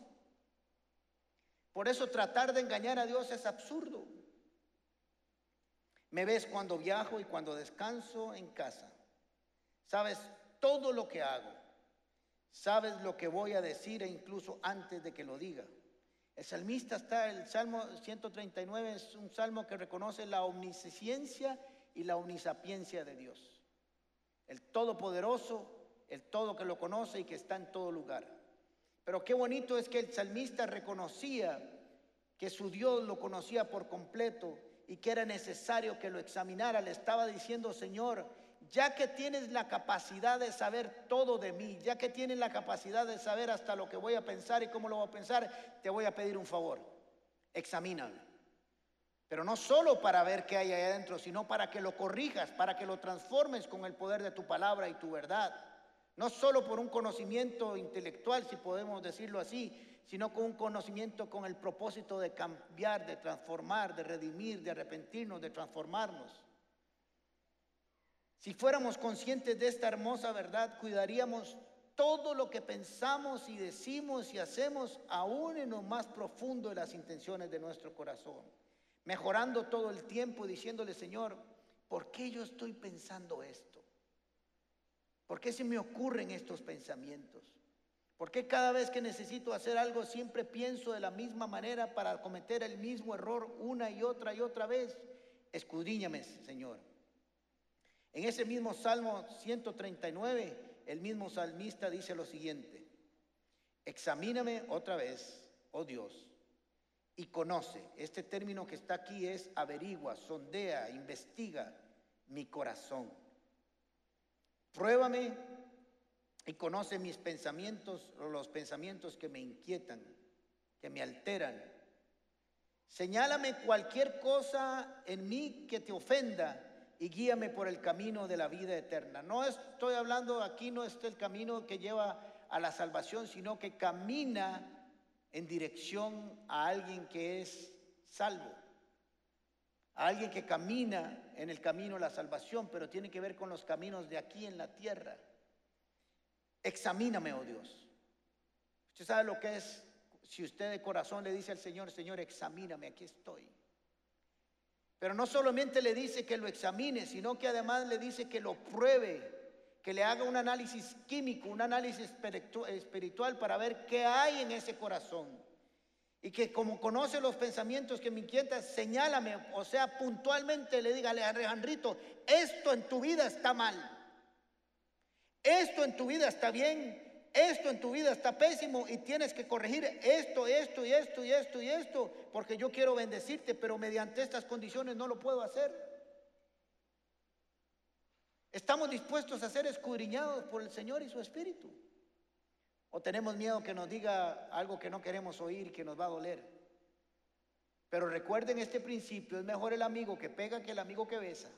Por 1.73 1.89
eso 1.89 2.09
tratar 2.09 2.53
de 2.53 2.61
engañar 2.61 2.99
a 2.99 3.07
Dios 3.07 3.31
es 3.31 3.47
absurdo. 3.47 4.07
Me 6.11 6.25
ves 6.25 6.47
cuando 6.47 6.79
viajo 6.79 7.21
y 7.21 7.25
cuando 7.25 7.55
descanso 7.55 8.35
en 8.35 8.49
casa. 8.49 8.91
Sabes 9.85 10.19
todo 10.61 10.93
lo 10.93 11.09
que 11.09 11.23
hago. 11.23 11.53
Sabes 12.51 13.01
lo 13.03 13.17
que 13.17 13.29
voy 13.29 13.53
a 13.53 13.61
decir 13.61 14.03
e 14.03 14.07
incluso 14.07 14.59
antes 14.63 15.03
de 15.03 15.13
que 15.13 15.25
lo 15.25 15.39
diga. 15.39 15.65
El 16.39 16.45
salmista 16.45 16.95
está, 16.95 17.29
el 17.29 17.49
Salmo 17.49 17.85
139 18.01 18.93
es 18.93 19.17
un 19.17 19.29
salmo 19.29 19.67
que 19.67 19.77
reconoce 19.77 20.25
la 20.25 20.45
omnisciencia 20.45 21.59
y 21.97 22.05
la 22.05 22.17
omnisapiencia 22.17 23.05
de 23.05 23.17
Dios. 23.17 23.61
El 24.47 24.63
Todopoderoso, 24.63 25.67
el 26.09 26.23
Todo 26.23 26.55
que 26.55 26.65
lo 26.65 26.79
conoce 26.79 27.19
y 27.19 27.25
que 27.25 27.35
está 27.35 27.57
en 27.57 27.73
todo 27.73 27.91
lugar. 27.91 28.25
Pero 29.03 29.25
qué 29.25 29.35
bonito 29.35 29.77
es 29.77 29.89
que 29.89 29.99
el 29.99 30.13
salmista 30.13 30.65
reconocía 30.65 31.61
que 32.37 32.51
su 32.51 32.71
Dios 32.71 33.03
lo 33.03 33.19
conocía 33.19 33.69
por 33.69 33.89
completo 33.89 34.57
y 34.87 34.99
que 34.99 35.11
era 35.11 35.25
necesario 35.25 35.99
que 35.99 36.09
lo 36.09 36.21
examinara. 36.21 36.81
Le 36.81 36.93
estaba 36.93 37.27
diciendo, 37.27 37.73
Señor, 37.73 38.25
ya 38.71 38.95
que 38.95 39.09
tienes 39.09 39.51
la 39.51 39.69
capacidad 39.69 40.39
de 40.39 40.53
saber 40.53 41.07
todo 41.09 41.39
de 41.39 41.53
mí, 41.53 41.79
ya 41.83 41.97
que 41.97 42.09
tienes 42.09 42.39
la 42.39 42.51
capacidad 42.51 43.07
de 43.07 43.19
saber 43.19 43.51
hasta 43.51 43.77
lo 43.77 43.89
que 43.89 43.97
voy 43.97 44.15
a 44.15 44.25
pensar 44.25 44.63
y 44.63 44.69
cómo 44.69 44.89
lo 44.89 44.97
voy 44.97 45.09
a 45.09 45.11
pensar, 45.11 45.79
te 45.83 45.91
voy 45.91 46.05
a 46.05 46.15
pedir 46.15 46.37
un 46.37 46.47
favor. 46.47 46.81
Examínalo. 47.55 48.29
Pero 49.29 49.45
no 49.45 49.57
solo 49.57 50.01
para 50.01 50.23
ver 50.23 50.47
qué 50.47 50.57
hay 50.57 50.73
ahí 50.73 50.83
adentro, 50.83 51.19
sino 51.19 51.47
para 51.47 51.71
que 51.71 51.81
lo 51.81 51.97
corrijas, 51.97 52.51
para 52.51 52.77
que 52.77 52.87
lo 52.87 52.99
transformes 52.99 53.67
con 53.67 53.85
el 53.85 53.95
poder 53.95 54.23
de 54.23 54.31
tu 54.31 54.47
palabra 54.47 54.89
y 54.89 54.95
tu 54.95 55.11
verdad. 55.11 55.55
No 56.17 56.31
solo 56.31 56.67
por 56.67 56.81
un 56.81 56.89
conocimiento 56.89 57.77
intelectual, 57.77 58.47
si 58.49 58.57
podemos 58.57 59.03
decirlo 59.03 59.39
así, 59.39 60.01
sino 60.07 60.33
con 60.33 60.45
un 60.45 60.53
conocimiento 60.55 61.29
con 61.29 61.45
el 61.45 61.57
propósito 61.57 62.19
de 62.19 62.33
cambiar, 62.33 63.05
de 63.05 63.17
transformar, 63.17 63.95
de 63.95 64.03
redimir, 64.03 64.63
de 64.63 64.71
arrepentirnos, 64.71 65.41
de 65.43 65.51
transformarnos. 65.51 66.41
Si 68.39 68.55
fuéramos 68.55 68.99
conscientes 68.99 69.59
de 69.59 69.69
esta 69.69 69.89
hermosa 69.89 70.33
verdad, 70.33 70.79
cuidaríamos 70.79 71.57
todo 71.97 72.33
lo 72.33 72.49
que 72.49 72.63
pensamos 72.63 73.49
y 73.49 73.57
decimos 73.57 74.33
y 74.33 74.39
hacemos, 74.39 75.01
aún 75.09 75.57
en 75.57 75.71
lo 75.71 75.83
más 75.83 76.07
profundo 76.07 76.69
de 76.69 76.77
las 76.77 76.95
intenciones 76.95 77.51
de 77.51 77.59
nuestro 77.59 77.93
corazón. 77.93 78.43
Mejorando 79.05 79.67
todo 79.67 79.91
el 79.91 80.05
tiempo 80.05 80.47
diciéndole, 80.47 80.95
Señor, 80.95 81.37
¿por 81.89 82.13
qué 82.13 82.31
yo 82.31 82.45
estoy 82.45 82.73
pensando 82.73 83.43
esto? 83.43 83.83
¿Por 85.27 85.41
qué 85.41 85.53
se 85.53 85.65
me 85.65 85.79
ocurren 85.79 86.31
estos 86.31 86.63
pensamientos? 86.63 87.53
¿Por 88.17 88.31
qué 88.31 88.47
cada 88.47 88.71
vez 88.73 88.91
que 88.91 89.03
necesito 89.03 89.53
hacer 89.53 89.77
algo 89.77 90.05
siempre 90.05 90.45
pienso 90.45 90.93
de 90.93 91.01
la 91.01 91.11
misma 91.11 91.47
manera 91.47 91.95
para 91.95 92.21
cometer 92.21 92.63
el 92.63 92.79
mismo 92.79 93.15
error 93.15 93.53
una 93.59 93.91
y 93.91 94.03
otra 94.03 94.33
y 94.35 94.41
otra 94.41 94.67
vez? 94.67 94.97
Escudriñame, 95.53 96.23
Señor. 96.23 96.79
En 98.19 98.25
ese 98.25 98.45
mismo 98.45 98.75
Salmo 98.75 99.25
139, 99.43 100.57
el 100.87 101.01
mismo 101.01 101.31
salmista 101.31 101.89
dice 101.89 102.17
lo 102.17 102.25
siguiente, 102.25 102.85
examíname 103.85 104.65
otra 104.71 104.97
vez, 104.97 105.49
oh 105.71 105.85
Dios, 105.85 106.27
y 107.15 107.27
conoce. 107.27 107.81
Este 107.97 108.25
término 108.25 108.67
que 108.67 108.75
está 108.75 108.95
aquí 108.95 109.25
es 109.25 109.53
averigua, 109.55 110.17
sondea, 110.17 110.91
investiga 110.91 111.73
mi 112.27 112.47
corazón. 112.47 113.09
Pruébame 114.73 115.33
y 116.45 116.55
conoce 116.55 116.99
mis 116.99 117.19
pensamientos 117.19 118.11
los 118.19 118.49
pensamientos 118.49 119.17
que 119.17 119.29
me 119.29 119.39
inquietan, 119.39 120.03
que 120.81 120.91
me 120.91 121.03
alteran. 121.03 121.63
Señálame 122.89 123.59
cualquier 123.59 124.19
cosa 124.19 125.05
en 125.07 125.29
mí 125.29 125.67
que 125.69 125.79
te 125.79 125.93
ofenda 125.93 126.65
y 126.99 127.09
guíame 127.11 127.49
por 127.51 127.69
el 127.69 127.81
camino 127.81 128.27
de 128.27 128.37
la 128.37 128.49
vida 128.49 128.77
eterna. 128.77 129.23
No 129.23 129.45
estoy 129.45 129.95
hablando 129.95 130.43
aquí, 130.43 130.71
no 130.71 130.85
es 130.85 131.03
el 131.05 131.17
camino 131.17 131.67
que 131.67 131.79
lleva 131.79 132.47
a 132.49 132.59
la 132.59 132.73
salvación, 132.73 133.29
sino 133.29 133.59
que 133.59 133.77
camina 133.77 134.89
en 135.31 135.47
dirección 135.47 136.45
a 136.49 136.67
alguien 136.67 137.07
que 137.07 137.43
es 137.43 137.73
salvo, 138.09 138.53
a 139.95 140.07
alguien 140.09 140.31
que 140.31 140.45
camina 140.45 141.33
en 141.37 141.51
el 141.51 141.61
camino 141.61 141.95
de 141.95 142.01
la 142.01 142.11
salvación, 142.11 142.69
pero 142.69 142.89
tiene 142.89 143.11
que 143.11 143.21
ver 143.21 143.37
con 143.37 143.49
los 143.49 143.65
caminos 143.65 144.09
de 144.09 144.19
aquí 144.19 144.47
en 144.47 144.59
la 144.59 144.73
tierra. 144.73 145.17
Examíname, 146.63 147.33
oh 147.33 147.45
Dios. 147.45 147.87
Usted 148.93 149.05
sabe 149.05 149.25
lo 149.25 149.39
que 149.39 149.57
es, 149.57 149.85
si 150.25 150.43
usted 150.43 150.71
de 150.73 150.83
corazón 150.83 151.23
le 151.23 151.33
dice 151.33 151.53
al 151.53 151.59
Señor, 151.59 151.93
Señor, 151.93 152.19
examíname, 152.19 152.89
aquí 152.89 153.05
estoy. 153.05 153.49
Pero 154.99 155.15
no 155.15 155.27
solamente 155.27 155.81
le 155.81 155.95
dice 155.95 156.27
que 156.27 156.37
lo 156.37 156.49
examine, 156.49 157.07
sino 157.07 157.39
que 157.39 157.49
además 157.49 157.87
le 157.87 157.99
dice 157.99 158.29
que 158.29 158.41
lo 158.41 158.55
pruebe, 158.55 159.39
que 159.83 159.95
le 159.95 160.03
haga 160.03 160.25
un 160.25 160.37
análisis 160.37 160.97
químico, 161.07 161.49
un 161.49 161.63
análisis 161.63 162.11
espiritual 162.69 163.39
para 163.39 163.57
ver 163.57 163.87
qué 163.87 164.05
hay 164.05 164.43
en 164.43 164.53
ese 164.53 164.75
corazón. 164.75 165.29
Y 166.21 166.33
que 166.33 166.53
como 166.53 166.81
conoce 166.81 167.21
los 167.21 167.37
pensamientos 167.37 168.01
que 168.01 168.11
me 168.11 168.21
inquietan, 168.21 168.63
señálame, 168.63 169.37
o 169.53 169.65
sea, 169.65 169.97
puntualmente 169.99 170.83
le 170.83 170.93
diga, 170.93 171.11
Alejandrito, 171.11 171.97
esto 172.27 172.73
en 172.73 172.89
tu 172.89 173.01
vida 173.01 173.27
está 173.27 173.55
mal. 173.55 173.77
Esto 175.45 175.85
en 175.85 175.97
tu 175.97 176.07
vida 176.07 176.27
está 176.27 176.51
bien 176.51 177.08
esto 177.39 177.71
en 177.71 177.81
tu 177.81 177.91
vida 177.93 178.13
está 178.13 178.37
pésimo 178.37 178.87
y 178.89 178.99
tienes 178.99 179.33
que 179.33 179.47
corregir 179.47 179.85
esto, 180.03 180.47
esto 180.47 180.85
y 180.85 180.93
esto 180.93 181.25
y 181.25 181.33
esto 181.33 181.63
y 181.63 181.69
esto, 181.69 182.13
porque 182.33 182.57
yo 182.57 182.71
quiero 182.71 182.95
bendecirte, 182.95 183.55
pero 183.55 183.79
mediante 183.79 184.23
estas 184.23 184.45
condiciones 184.45 184.97
no 184.97 185.07
lo 185.07 185.19
puedo 185.19 185.43
hacer. 185.43 185.89
¿Estamos 188.51 188.91
dispuestos 188.91 189.43
a 189.43 189.51
ser 189.51 189.67
escudriñados 189.67 190.45
por 190.45 190.63
el 190.63 190.71
Señor 190.71 191.03
y 191.03 191.09
su 191.09 191.21
Espíritu? 191.21 191.71
¿O 192.91 193.01
tenemos 193.01 193.37
miedo 193.37 193.63
que 193.63 193.75
nos 193.75 193.89
diga 193.89 194.49
algo 194.51 194.79
que 194.79 194.91
no 194.91 195.03
queremos 195.03 195.41
oír 195.41 195.73
que 195.73 195.85
nos 195.85 195.99
va 195.99 196.07
a 196.07 196.09
doler? 196.09 196.43
Pero 197.91 198.09
recuerden 198.09 198.59
este 198.59 198.81
principio, 198.81 199.39
es 199.39 199.45
mejor 199.45 199.73
el 199.73 199.83
amigo 199.83 200.19
que 200.19 200.31
pega 200.31 200.63
que 200.63 200.73
el 200.73 200.79
amigo 200.79 201.07
que 201.07 201.19
besa. 201.19 201.49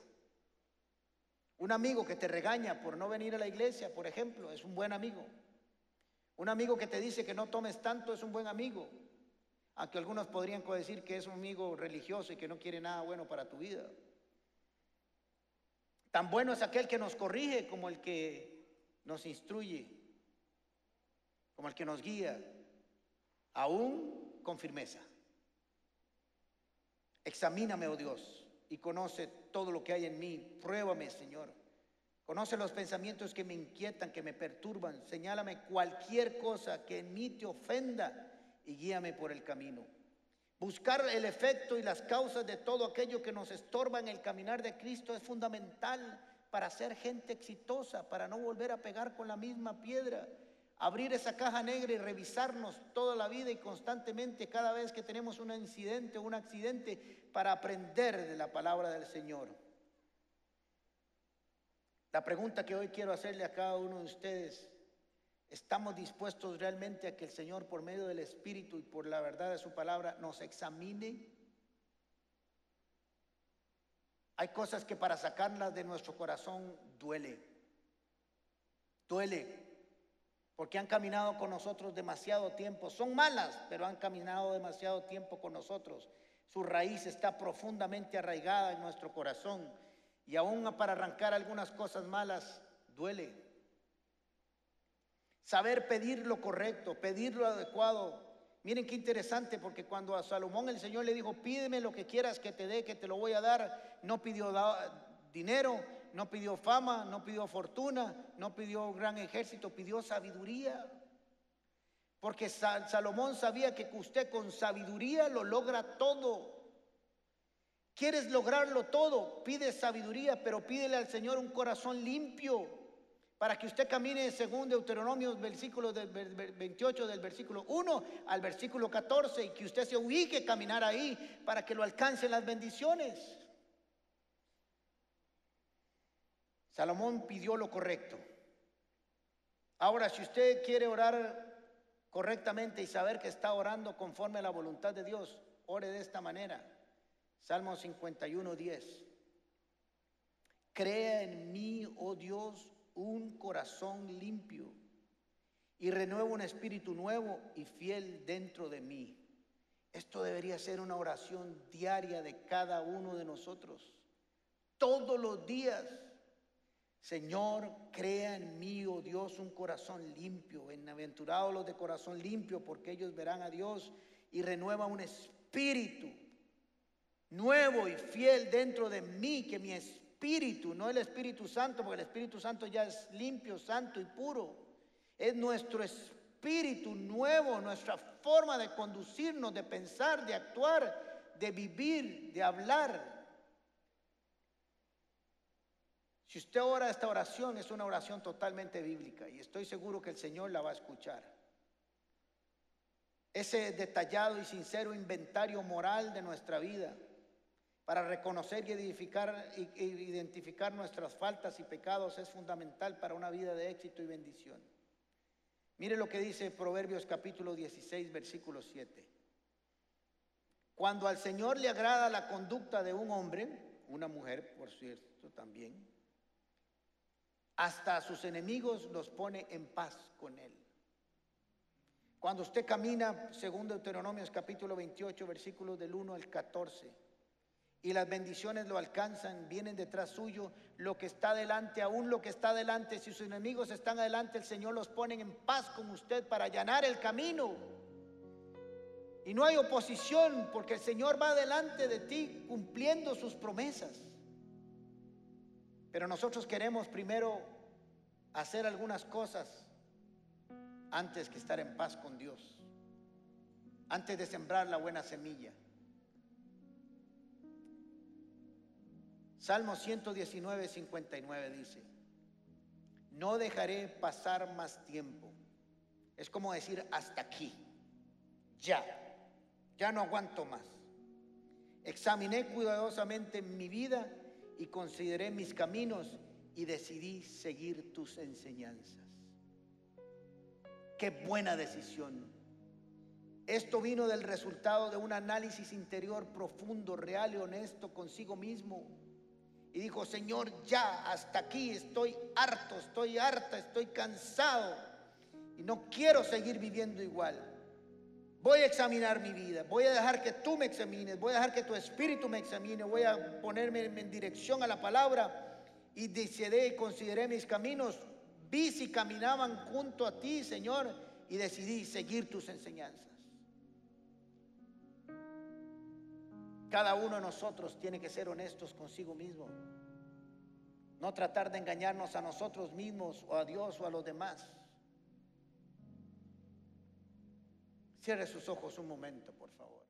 Un 1.57 1.71
amigo 1.71 2.05
que 2.05 2.15
te 2.15 2.27
regaña 2.27 2.81
por 2.81 2.97
no 2.97 3.07
venir 3.07 3.35
a 3.35 3.37
la 3.37 3.47
iglesia, 3.47 3.93
por 3.93 4.07
ejemplo, 4.07 4.51
es 4.51 4.63
un 4.63 4.75
buen 4.75 4.93
amigo. 4.93 5.25
Un 6.41 6.49
amigo 6.49 6.75
que 6.75 6.87
te 6.87 6.99
dice 6.99 7.23
que 7.23 7.35
no 7.35 7.49
tomes 7.49 7.79
tanto 7.83 8.15
es 8.15 8.23
un 8.23 8.33
buen 8.33 8.47
amigo, 8.47 8.89
aunque 9.75 9.99
algunos 9.99 10.25
podrían 10.25 10.63
decir 10.65 11.03
que 11.03 11.17
es 11.17 11.27
un 11.27 11.33
amigo 11.33 11.75
religioso 11.75 12.33
y 12.33 12.35
que 12.35 12.47
no 12.47 12.57
quiere 12.57 12.81
nada 12.81 13.03
bueno 13.03 13.27
para 13.27 13.47
tu 13.47 13.59
vida. 13.59 13.87
Tan 16.09 16.31
bueno 16.31 16.51
es 16.51 16.63
aquel 16.63 16.87
que 16.87 16.97
nos 16.97 17.15
corrige 17.15 17.67
como 17.67 17.89
el 17.89 18.01
que 18.01 18.65
nos 19.05 19.27
instruye, 19.27 19.85
como 21.55 21.67
el 21.67 21.75
que 21.75 21.85
nos 21.85 22.01
guía, 22.01 22.43
aún 23.53 24.39
con 24.41 24.57
firmeza. 24.57 24.99
Examíname, 27.23 27.87
oh 27.87 27.95
Dios, 27.95 28.47
y 28.67 28.79
conoce 28.79 29.27
todo 29.51 29.71
lo 29.71 29.83
que 29.83 29.93
hay 29.93 30.07
en 30.07 30.17
mí. 30.17 30.57
Pruébame, 30.59 31.11
Señor. 31.11 31.60
Conoce 32.31 32.55
los 32.55 32.71
pensamientos 32.71 33.33
que 33.33 33.43
me 33.43 33.53
inquietan, 33.53 34.09
que 34.09 34.23
me 34.23 34.33
perturban. 34.33 35.05
Señálame 35.05 35.63
cualquier 35.63 36.37
cosa 36.37 36.85
que 36.85 36.99
en 36.99 37.13
mí 37.13 37.31
te 37.31 37.45
ofenda 37.45 38.25
y 38.63 38.77
guíame 38.77 39.11
por 39.11 39.33
el 39.33 39.43
camino. 39.43 39.85
Buscar 40.57 41.03
el 41.09 41.25
efecto 41.25 41.77
y 41.77 41.83
las 41.83 42.01
causas 42.01 42.45
de 42.45 42.55
todo 42.55 42.85
aquello 42.85 43.21
que 43.21 43.33
nos 43.33 43.51
estorba 43.51 43.99
en 43.99 44.07
el 44.07 44.21
caminar 44.21 44.63
de 44.63 44.77
Cristo 44.77 45.13
es 45.13 45.21
fundamental 45.21 46.21
para 46.49 46.69
ser 46.69 46.95
gente 46.95 47.33
exitosa, 47.33 48.07
para 48.07 48.29
no 48.29 48.37
volver 48.37 48.71
a 48.71 48.77
pegar 48.77 49.13
con 49.13 49.27
la 49.27 49.35
misma 49.35 49.81
piedra. 49.81 50.25
Abrir 50.77 51.11
esa 51.11 51.35
caja 51.35 51.61
negra 51.61 51.91
y 51.91 51.97
revisarnos 51.97 52.79
toda 52.93 53.13
la 53.13 53.27
vida 53.27 53.51
y 53.51 53.57
constantemente 53.57 54.47
cada 54.47 54.71
vez 54.71 54.93
que 54.93 55.03
tenemos 55.03 55.37
un 55.39 55.51
incidente 55.51 56.17
o 56.17 56.21
un 56.21 56.33
accidente 56.33 56.95
para 57.33 57.51
aprender 57.51 58.25
de 58.25 58.37
la 58.37 58.53
palabra 58.53 58.89
del 58.89 59.05
Señor. 59.05 59.49
La 62.11 62.23
pregunta 62.23 62.65
que 62.65 62.75
hoy 62.75 62.89
quiero 62.89 63.13
hacerle 63.13 63.45
a 63.45 63.53
cada 63.53 63.77
uno 63.77 63.99
de 63.99 64.05
ustedes, 64.05 64.69
¿estamos 65.49 65.95
dispuestos 65.95 66.59
realmente 66.59 67.07
a 67.07 67.15
que 67.15 67.25
el 67.25 67.31
Señor 67.31 67.67
por 67.67 67.81
medio 67.81 68.05
del 68.05 68.19
Espíritu 68.19 68.77
y 68.77 68.81
por 68.81 69.05
la 69.05 69.21
verdad 69.21 69.51
de 69.51 69.57
su 69.57 69.71
palabra 69.73 70.17
nos 70.19 70.41
examine? 70.41 71.25
Hay 74.35 74.49
cosas 74.49 74.83
que 74.83 74.97
para 74.97 75.15
sacarlas 75.15 75.73
de 75.73 75.85
nuestro 75.85 76.17
corazón 76.17 76.75
duele. 76.99 77.39
Duele. 79.07 79.61
Porque 80.57 80.79
han 80.79 80.87
caminado 80.87 81.37
con 81.37 81.49
nosotros 81.49 81.95
demasiado 81.95 82.51
tiempo. 82.53 82.89
Son 82.89 83.15
malas, 83.15 83.63
pero 83.69 83.85
han 83.85 83.95
caminado 83.95 84.51
demasiado 84.51 85.03
tiempo 85.05 85.39
con 85.39 85.53
nosotros. 85.53 86.09
Su 86.47 86.63
raíz 86.63 87.05
está 87.05 87.37
profundamente 87.37 88.17
arraigada 88.17 88.73
en 88.73 88.81
nuestro 88.81 89.13
corazón 89.13 89.71
y 90.31 90.37
aún 90.37 90.63
para 90.77 90.93
arrancar 90.93 91.33
algunas 91.33 91.71
cosas 91.71 92.05
malas 92.05 92.61
duele. 92.95 93.35
Saber 95.43 95.89
pedir 95.89 96.25
lo 96.25 96.39
correcto, 96.39 96.95
pedir 96.95 97.35
lo 97.35 97.45
adecuado. 97.45 98.17
Miren 98.63 98.87
qué 98.87 98.95
interesante, 98.95 99.59
porque 99.59 99.83
cuando 99.83 100.15
a 100.15 100.23
Salomón 100.23 100.69
el 100.69 100.79
Señor 100.79 101.03
le 101.03 101.13
dijo, 101.13 101.33
pídeme 101.33 101.81
lo 101.81 101.91
que 101.91 102.05
quieras 102.05 102.39
que 102.39 102.53
te 102.53 102.65
dé, 102.65 102.85
que 102.85 102.95
te 102.95 103.09
lo 103.09 103.17
voy 103.17 103.33
a 103.33 103.41
dar, 103.41 103.99
no 104.03 104.21
pidió 104.21 104.53
dinero, 105.33 105.83
no 106.13 106.29
pidió 106.29 106.55
fama, 106.55 107.03
no 107.03 107.25
pidió 107.25 107.45
fortuna, 107.45 108.15
no 108.37 108.55
pidió 108.55 108.93
gran 108.93 109.17
ejército, 109.17 109.69
pidió 109.75 110.01
sabiduría. 110.01 110.89
Porque 112.21 112.47
Salomón 112.47 113.35
sabía 113.35 113.75
que 113.75 113.89
usted 113.91 114.29
con 114.29 114.49
sabiduría 114.49 115.27
lo 115.27 115.43
logra 115.43 115.97
todo. 115.97 116.60
¿Quieres 117.95 118.31
lograrlo 118.31 118.85
todo? 118.85 119.43
Pide 119.43 119.71
sabiduría, 119.71 120.41
pero 120.43 120.65
pídele 120.65 120.97
al 120.97 121.07
Señor 121.07 121.37
un 121.37 121.49
corazón 121.49 122.03
limpio 122.03 122.81
para 123.37 123.57
que 123.57 123.65
usted 123.65 123.89
camine 123.89 124.29
según 124.29 124.69
Deuteronomio 124.69 125.35
versículo 125.35 125.91
del 125.91 126.09
28 126.09 127.07
del 127.07 127.19
versículo 127.19 127.63
1 127.63 128.03
al 128.27 128.39
versículo 128.39 128.89
14 128.89 129.45
y 129.45 129.49
que 129.49 129.65
usted 129.65 129.83
se 129.87 129.97
ubique 129.97 130.45
caminar 130.45 130.83
ahí 130.83 131.41
para 131.43 131.65
que 131.65 131.73
lo 131.73 131.81
alcancen 131.81 132.29
las 132.29 132.45
bendiciones. 132.45 133.37
Salomón 136.69 137.25
pidió 137.25 137.57
lo 137.57 137.69
correcto. 137.69 138.17
Ahora, 139.79 140.07
si 140.09 140.21
usted 140.21 140.63
quiere 140.63 140.85
orar 140.85 141.51
correctamente 142.11 142.83
y 142.83 142.87
saber 142.87 143.17
que 143.17 143.29
está 143.29 143.53
orando 143.53 143.97
conforme 143.97 144.37
a 144.37 144.43
la 144.43 144.51
voluntad 144.51 144.93
de 144.93 145.03
Dios, 145.03 145.41
ore 145.65 145.87
de 145.87 145.99
esta 145.99 146.21
manera. 146.21 146.63
Salmo 147.41 147.75
51, 147.75 148.55
10. 148.55 149.05
Crea 150.73 151.23
en 151.23 151.51
mí, 151.51 151.85
oh 151.97 152.15
Dios, 152.15 152.69
un 152.95 153.37
corazón 153.37 154.07
limpio 154.19 154.71
y 155.79 155.89
renueva 155.89 156.25
un 156.25 156.41
espíritu 156.41 156.93
nuevo 156.93 157.39
y 157.55 157.65
fiel 157.65 158.25
dentro 158.25 158.69
de 158.69 158.81
mí. 158.81 159.17
Esto 159.91 160.23
debería 160.23 160.57
ser 160.57 160.79
una 160.79 160.95
oración 160.95 161.61
diaria 161.71 162.21
de 162.21 162.43
cada 162.45 162.81
uno 162.81 163.15
de 163.15 163.25
nosotros. 163.25 163.91
Todos 164.77 165.19
los 165.19 165.45
días. 165.45 165.85
Señor, 166.99 167.67
crea 167.91 168.35
en 168.35 168.59
mí, 168.59 168.85
oh 168.85 169.01
Dios, 169.01 169.39
un 169.39 169.49
corazón 169.49 170.13
limpio. 170.13 170.67
Bienaventurados 170.67 171.51
los 171.51 171.65
de 171.65 171.73
corazón 171.73 172.19
limpio, 172.19 172.63
porque 172.63 172.91
ellos 172.91 173.15
verán 173.15 173.41
a 173.41 173.49
Dios 173.49 173.91
y 174.31 174.43
renueva 174.43 174.85
un 174.85 174.99
espíritu 174.99 176.20
nuevo 177.31 177.87
y 177.87 177.95
fiel 177.95 178.51
dentro 178.51 178.89
de 178.89 179.01
mí, 179.01 179.43
que 179.43 179.59
mi 179.59 179.73
espíritu, 179.73 180.75
no 180.75 180.89
el 180.89 180.97
Espíritu 180.97 181.47
Santo, 181.47 181.83
porque 181.83 182.01
el 182.01 182.07
Espíritu 182.07 182.39
Santo 182.39 182.67
ya 182.67 182.83
es 182.83 183.09
limpio, 183.13 183.57
santo 183.57 183.99
y 183.99 184.05
puro, 184.05 184.55
es 185.17 185.35
nuestro 185.35 185.83
espíritu 185.83 186.93
nuevo, 186.95 187.59
nuestra 187.61 187.97
forma 187.97 188.57
de 188.57 188.73
conducirnos, 188.73 189.53
de 189.53 189.63
pensar, 189.63 190.25
de 190.25 190.35
actuar, 190.35 191.33
de 191.39 191.51
vivir, 191.51 192.31
de 192.33 192.43
hablar. 192.43 193.11
Si 196.27 196.39
usted 196.39 196.61
ora 196.61 196.89
esta 196.89 197.07
oración, 197.07 197.57
es 197.57 197.71
una 197.71 197.85
oración 197.85 198.23
totalmente 198.23 198.81
bíblica 198.81 199.27
y 199.27 199.39
estoy 199.39 199.65
seguro 199.65 200.01
que 200.01 200.11
el 200.11 200.17
Señor 200.17 200.51
la 200.51 200.61
va 200.61 200.69
a 200.69 200.73
escuchar. 200.73 201.21
Ese 203.33 203.71
detallado 203.73 204.39
y 204.39 204.45
sincero 204.45 204.93
inventario 204.93 205.61
moral 205.61 206.13
de 206.13 206.21
nuestra 206.21 206.59
vida 206.59 206.95
para 207.91 208.07
reconocer 208.07 208.65
y 208.69 208.71
edificar, 208.71 209.49
e 209.57 209.83
identificar 209.83 210.71
nuestras 210.71 211.13
faltas 211.13 211.59
y 211.59 211.65
pecados 211.65 212.17
es 212.19 212.29
fundamental 212.29 212.97
para 212.97 213.15
una 213.15 213.29
vida 213.29 213.53
de 213.53 213.69
éxito 213.69 214.01
y 214.01 214.05
bendición. 214.05 214.61
Mire 215.77 215.97
lo 215.97 216.07
que 216.07 216.19
dice 216.19 216.51
Proverbios 216.51 217.05
capítulo 217.05 217.53
16, 217.53 218.13
versículo 218.13 218.61
7. 218.61 219.05
Cuando 220.73 221.05
al 221.05 221.17
Señor 221.17 221.59
le 221.59 221.67
agrada 221.67 222.09
la 222.09 222.29
conducta 222.29 222.81
de 222.81 222.93
un 222.93 223.11
hombre, 223.11 223.59
una 223.89 224.07
mujer, 224.07 224.53
por 224.53 224.71
cierto, 224.71 225.29
también, 225.31 225.85
hasta 227.57 227.97
a 227.97 228.01
sus 228.01 228.23
enemigos 228.23 228.89
los 228.91 229.09
pone 229.09 229.47
en 229.49 229.65
paz 229.67 229.97
con 230.15 230.39
él. 230.39 230.57
Cuando 232.19 232.43
usted 232.43 232.65
camina, 232.65 233.33
según 233.33 233.67
Deuteronomios 233.67 234.31
capítulo 234.31 234.77
28, 234.77 235.27
versículos 235.27 235.77
del 235.77 235.93
1 235.93 236.13
al 236.13 236.29
14, 236.29 237.10
y 237.83 237.93
las 237.93 238.07
bendiciones 238.07 238.67
lo 238.67 238.77
alcanzan, 238.77 239.49
vienen 239.49 239.75
detrás 239.75 240.09
suyo, 240.11 240.51
lo 240.77 240.97
que 240.97 241.07
está 241.07 241.31
adelante, 241.31 241.81
aún 241.81 242.09
lo 242.09 242.21
que 242.21 242.29
está 242.29 242.49
adelante, 242.49 242.99
si 242.99 243.11
sus 243.11 243.21
enemigos 243.21 243.71
están 243.71 243.99
adelante, 243.99 244.37
el 244.37 244.43
Señor 244.43 244.73
los 244.73 244.87
pone 244.87 245.15
en 245.15 245.31
paz 245.45 245.69
con 245.71 245.89
usted 245.89 246.27
para 246.27 246.45
allanar 246.45 246.85
el 246.85 246.99
camino. 246.99 247.55
Y 249.25 249.33
no 249.33 249.45
hay 249.45 249.57
oposición 249.57 250.49
porque 250.51 250.75
el 250.75 250.79
Señor 250.79 251.21
va 251.21 251.31
adelante 251.31 251.87
de 251.87 251.99
ti 251.99 252.45
cumpliendo 252.47 253.15
sus 253.15 253.35
promesas. 253.35 254.03
Pero 255.91 256.07
nosotros 256.07 256.45
queremos 256.45 256.87
primero 256.87 257.41
hacer 258.33 258.65
algunas 258.65 259.05
cosas 259.05 259.65
antes 260.91 261.29
que 261.29 261.37
estar 261.37 261.59
en 261.59 261.75
paz 261.75 261.97
con 261.97 262.17
Dios, 262.17 262.57
antes 263.89 264.17
de 264.17 264.25
sembrar 264.25 264.67
la 264.67 264.77
buena 264.77 265.03
semilla. 265.03 265.51
Salmo 269.41 269.75
119, 269.75 270.67
59 270.67 271.49
dice, 271.49 271.81
no 273.09 273.39
dejaré 273.39 273.87
pasar 273.87 274.53
más 274.53 274.85
tiempo. 274.85 275.33
Es 276.15 276.29
como 276.29 276.53
decir, 276.53 276.85
hasta 276.91 277.21
aquí, 277.21 277.51
ya, 278.59 278.85
ya 279.79 279.91
no 279.91 280.01
aguanto 280.01 280.45
más. 280.45 280.61
Examiné 281.83 282.49
cuidadosamente 282.49 283.41
mi 283.41 283.67
vida 283.67 284.07
y 284.59 284.67
consideré 284.67 285.31
mis 285.31 285.55
caminos 285.55 286.19
y 286.53 286.65
decidí 286.65 287.23
seguir 287.23 287.91
tus 287.93 288.19
enseñanzas. 288.19 289.03
Qué 290.99 291.09
buena 291.09 291.57
decisión. 291.57 292.31
Esto 293.47 293.81
vino 293.81 294.07
del 294.07 294.21
resultado 294.21 294.91
de 294.91 294.97
un 294.97 295.11
análisis 295.11 295.73
interior 295.73 296.27
profundo, 296.27 296.95
real 296.95 297.33
y 297.33 297.37
honesto 297.37 297.91
consigo 297.91 298.35
mismo 298.35 299.00
y 299.73 299.79
dijo, 299.79 300.05
Señor, 300.05 300.63
ya 300.65 301.11
hasta 301.11 301.39
aquí 301.39 301.71
estoy 301.71 302.15
harto, 302.35 302.77
estoy 302.77 303.17
harta, 303.17 303.57
estoy 303.57 303.87
cansado 303.87 304.75
y 305.57 305.63
no 305.63 305.89
quiero 305.89 306.23
seguir 306.23 306.59
viviendo 306.59 307.01
igual. 307.01 307.39
Voy 308.41 308.59
a 308.59 308.65
examinar 308.65 309.21
mi 309.21 309.31
vida, 309.33 309.63
voy 309.69 309.83
a 309.83 309.91
dejar 309.91 310.23
que 310.23 310.31
tú 310.31 310.57
me 310.57 310.65
examines, 310.65 311.19
voy 311.19 311.31
a 311.31 311.35
dejar 311.35 311.53
que 311.53 311.63
tu 311.63 311.75
espíritu 311.75 312.27
me 312.27 312.39
examine, 312.39 312.83
voy 312.83 313.03
a 313.03 313.39
ponerme 313.39 313.83
en 313.83 314.09
dirección 314.09 314.63
a 314.63 314.67
la 314.67 314.81
palabra 314.81 315.61
y 315.93 316.07
decidí 316.07 316.59
y 316.59 316.75
consideré 316.75 317.27
mis 317.27 317.45
caminos. 317.45 317.99
Vi 318.49 318.71
si 318.71 318.89
caminaban 318.89 319.55
junto 319.71 320.05
a 320.05 320.19
ti, 320.19 320.43
Señor, 320.43 320.93
y 321.29 321.37
decidí 321.37 321.85
seguir 321.85 322.29
tus 322.29 322.49
enseñanzas. 322.49 323.10
Cada 326.71 326.95
uno 326.95 327.17
de 327.17 327.21
nosotros 327.21 327.77
tiene 327.77 327.99
que 327.99 328.09
ser 328.09 328.29
honestos 328.29 328.73
consigo 328.73 329.13
mismo. 329.13 329.49
No 331.01 331.13
tratar 331.13 331.51
de 331.51 331.57
engañarnos 331.57 332.15
a 332.15 332.21
nosotros 332.21 332.71
mismos 332.71 333.25
o 333.27 333.35
a 333.35 333.43
Dios 333.43 333.77
o 333.81 333.85
a 333.85 333.89
los 333.89 334.05
demás. 334.05 334.49
Cierre 337.99 338.25
sus 338.25 338.47
ojos 338.47 338.79
un 338.79 338.87
momento, 338.87 339.33
por 339.33 339.49
favor. 339.49 339.83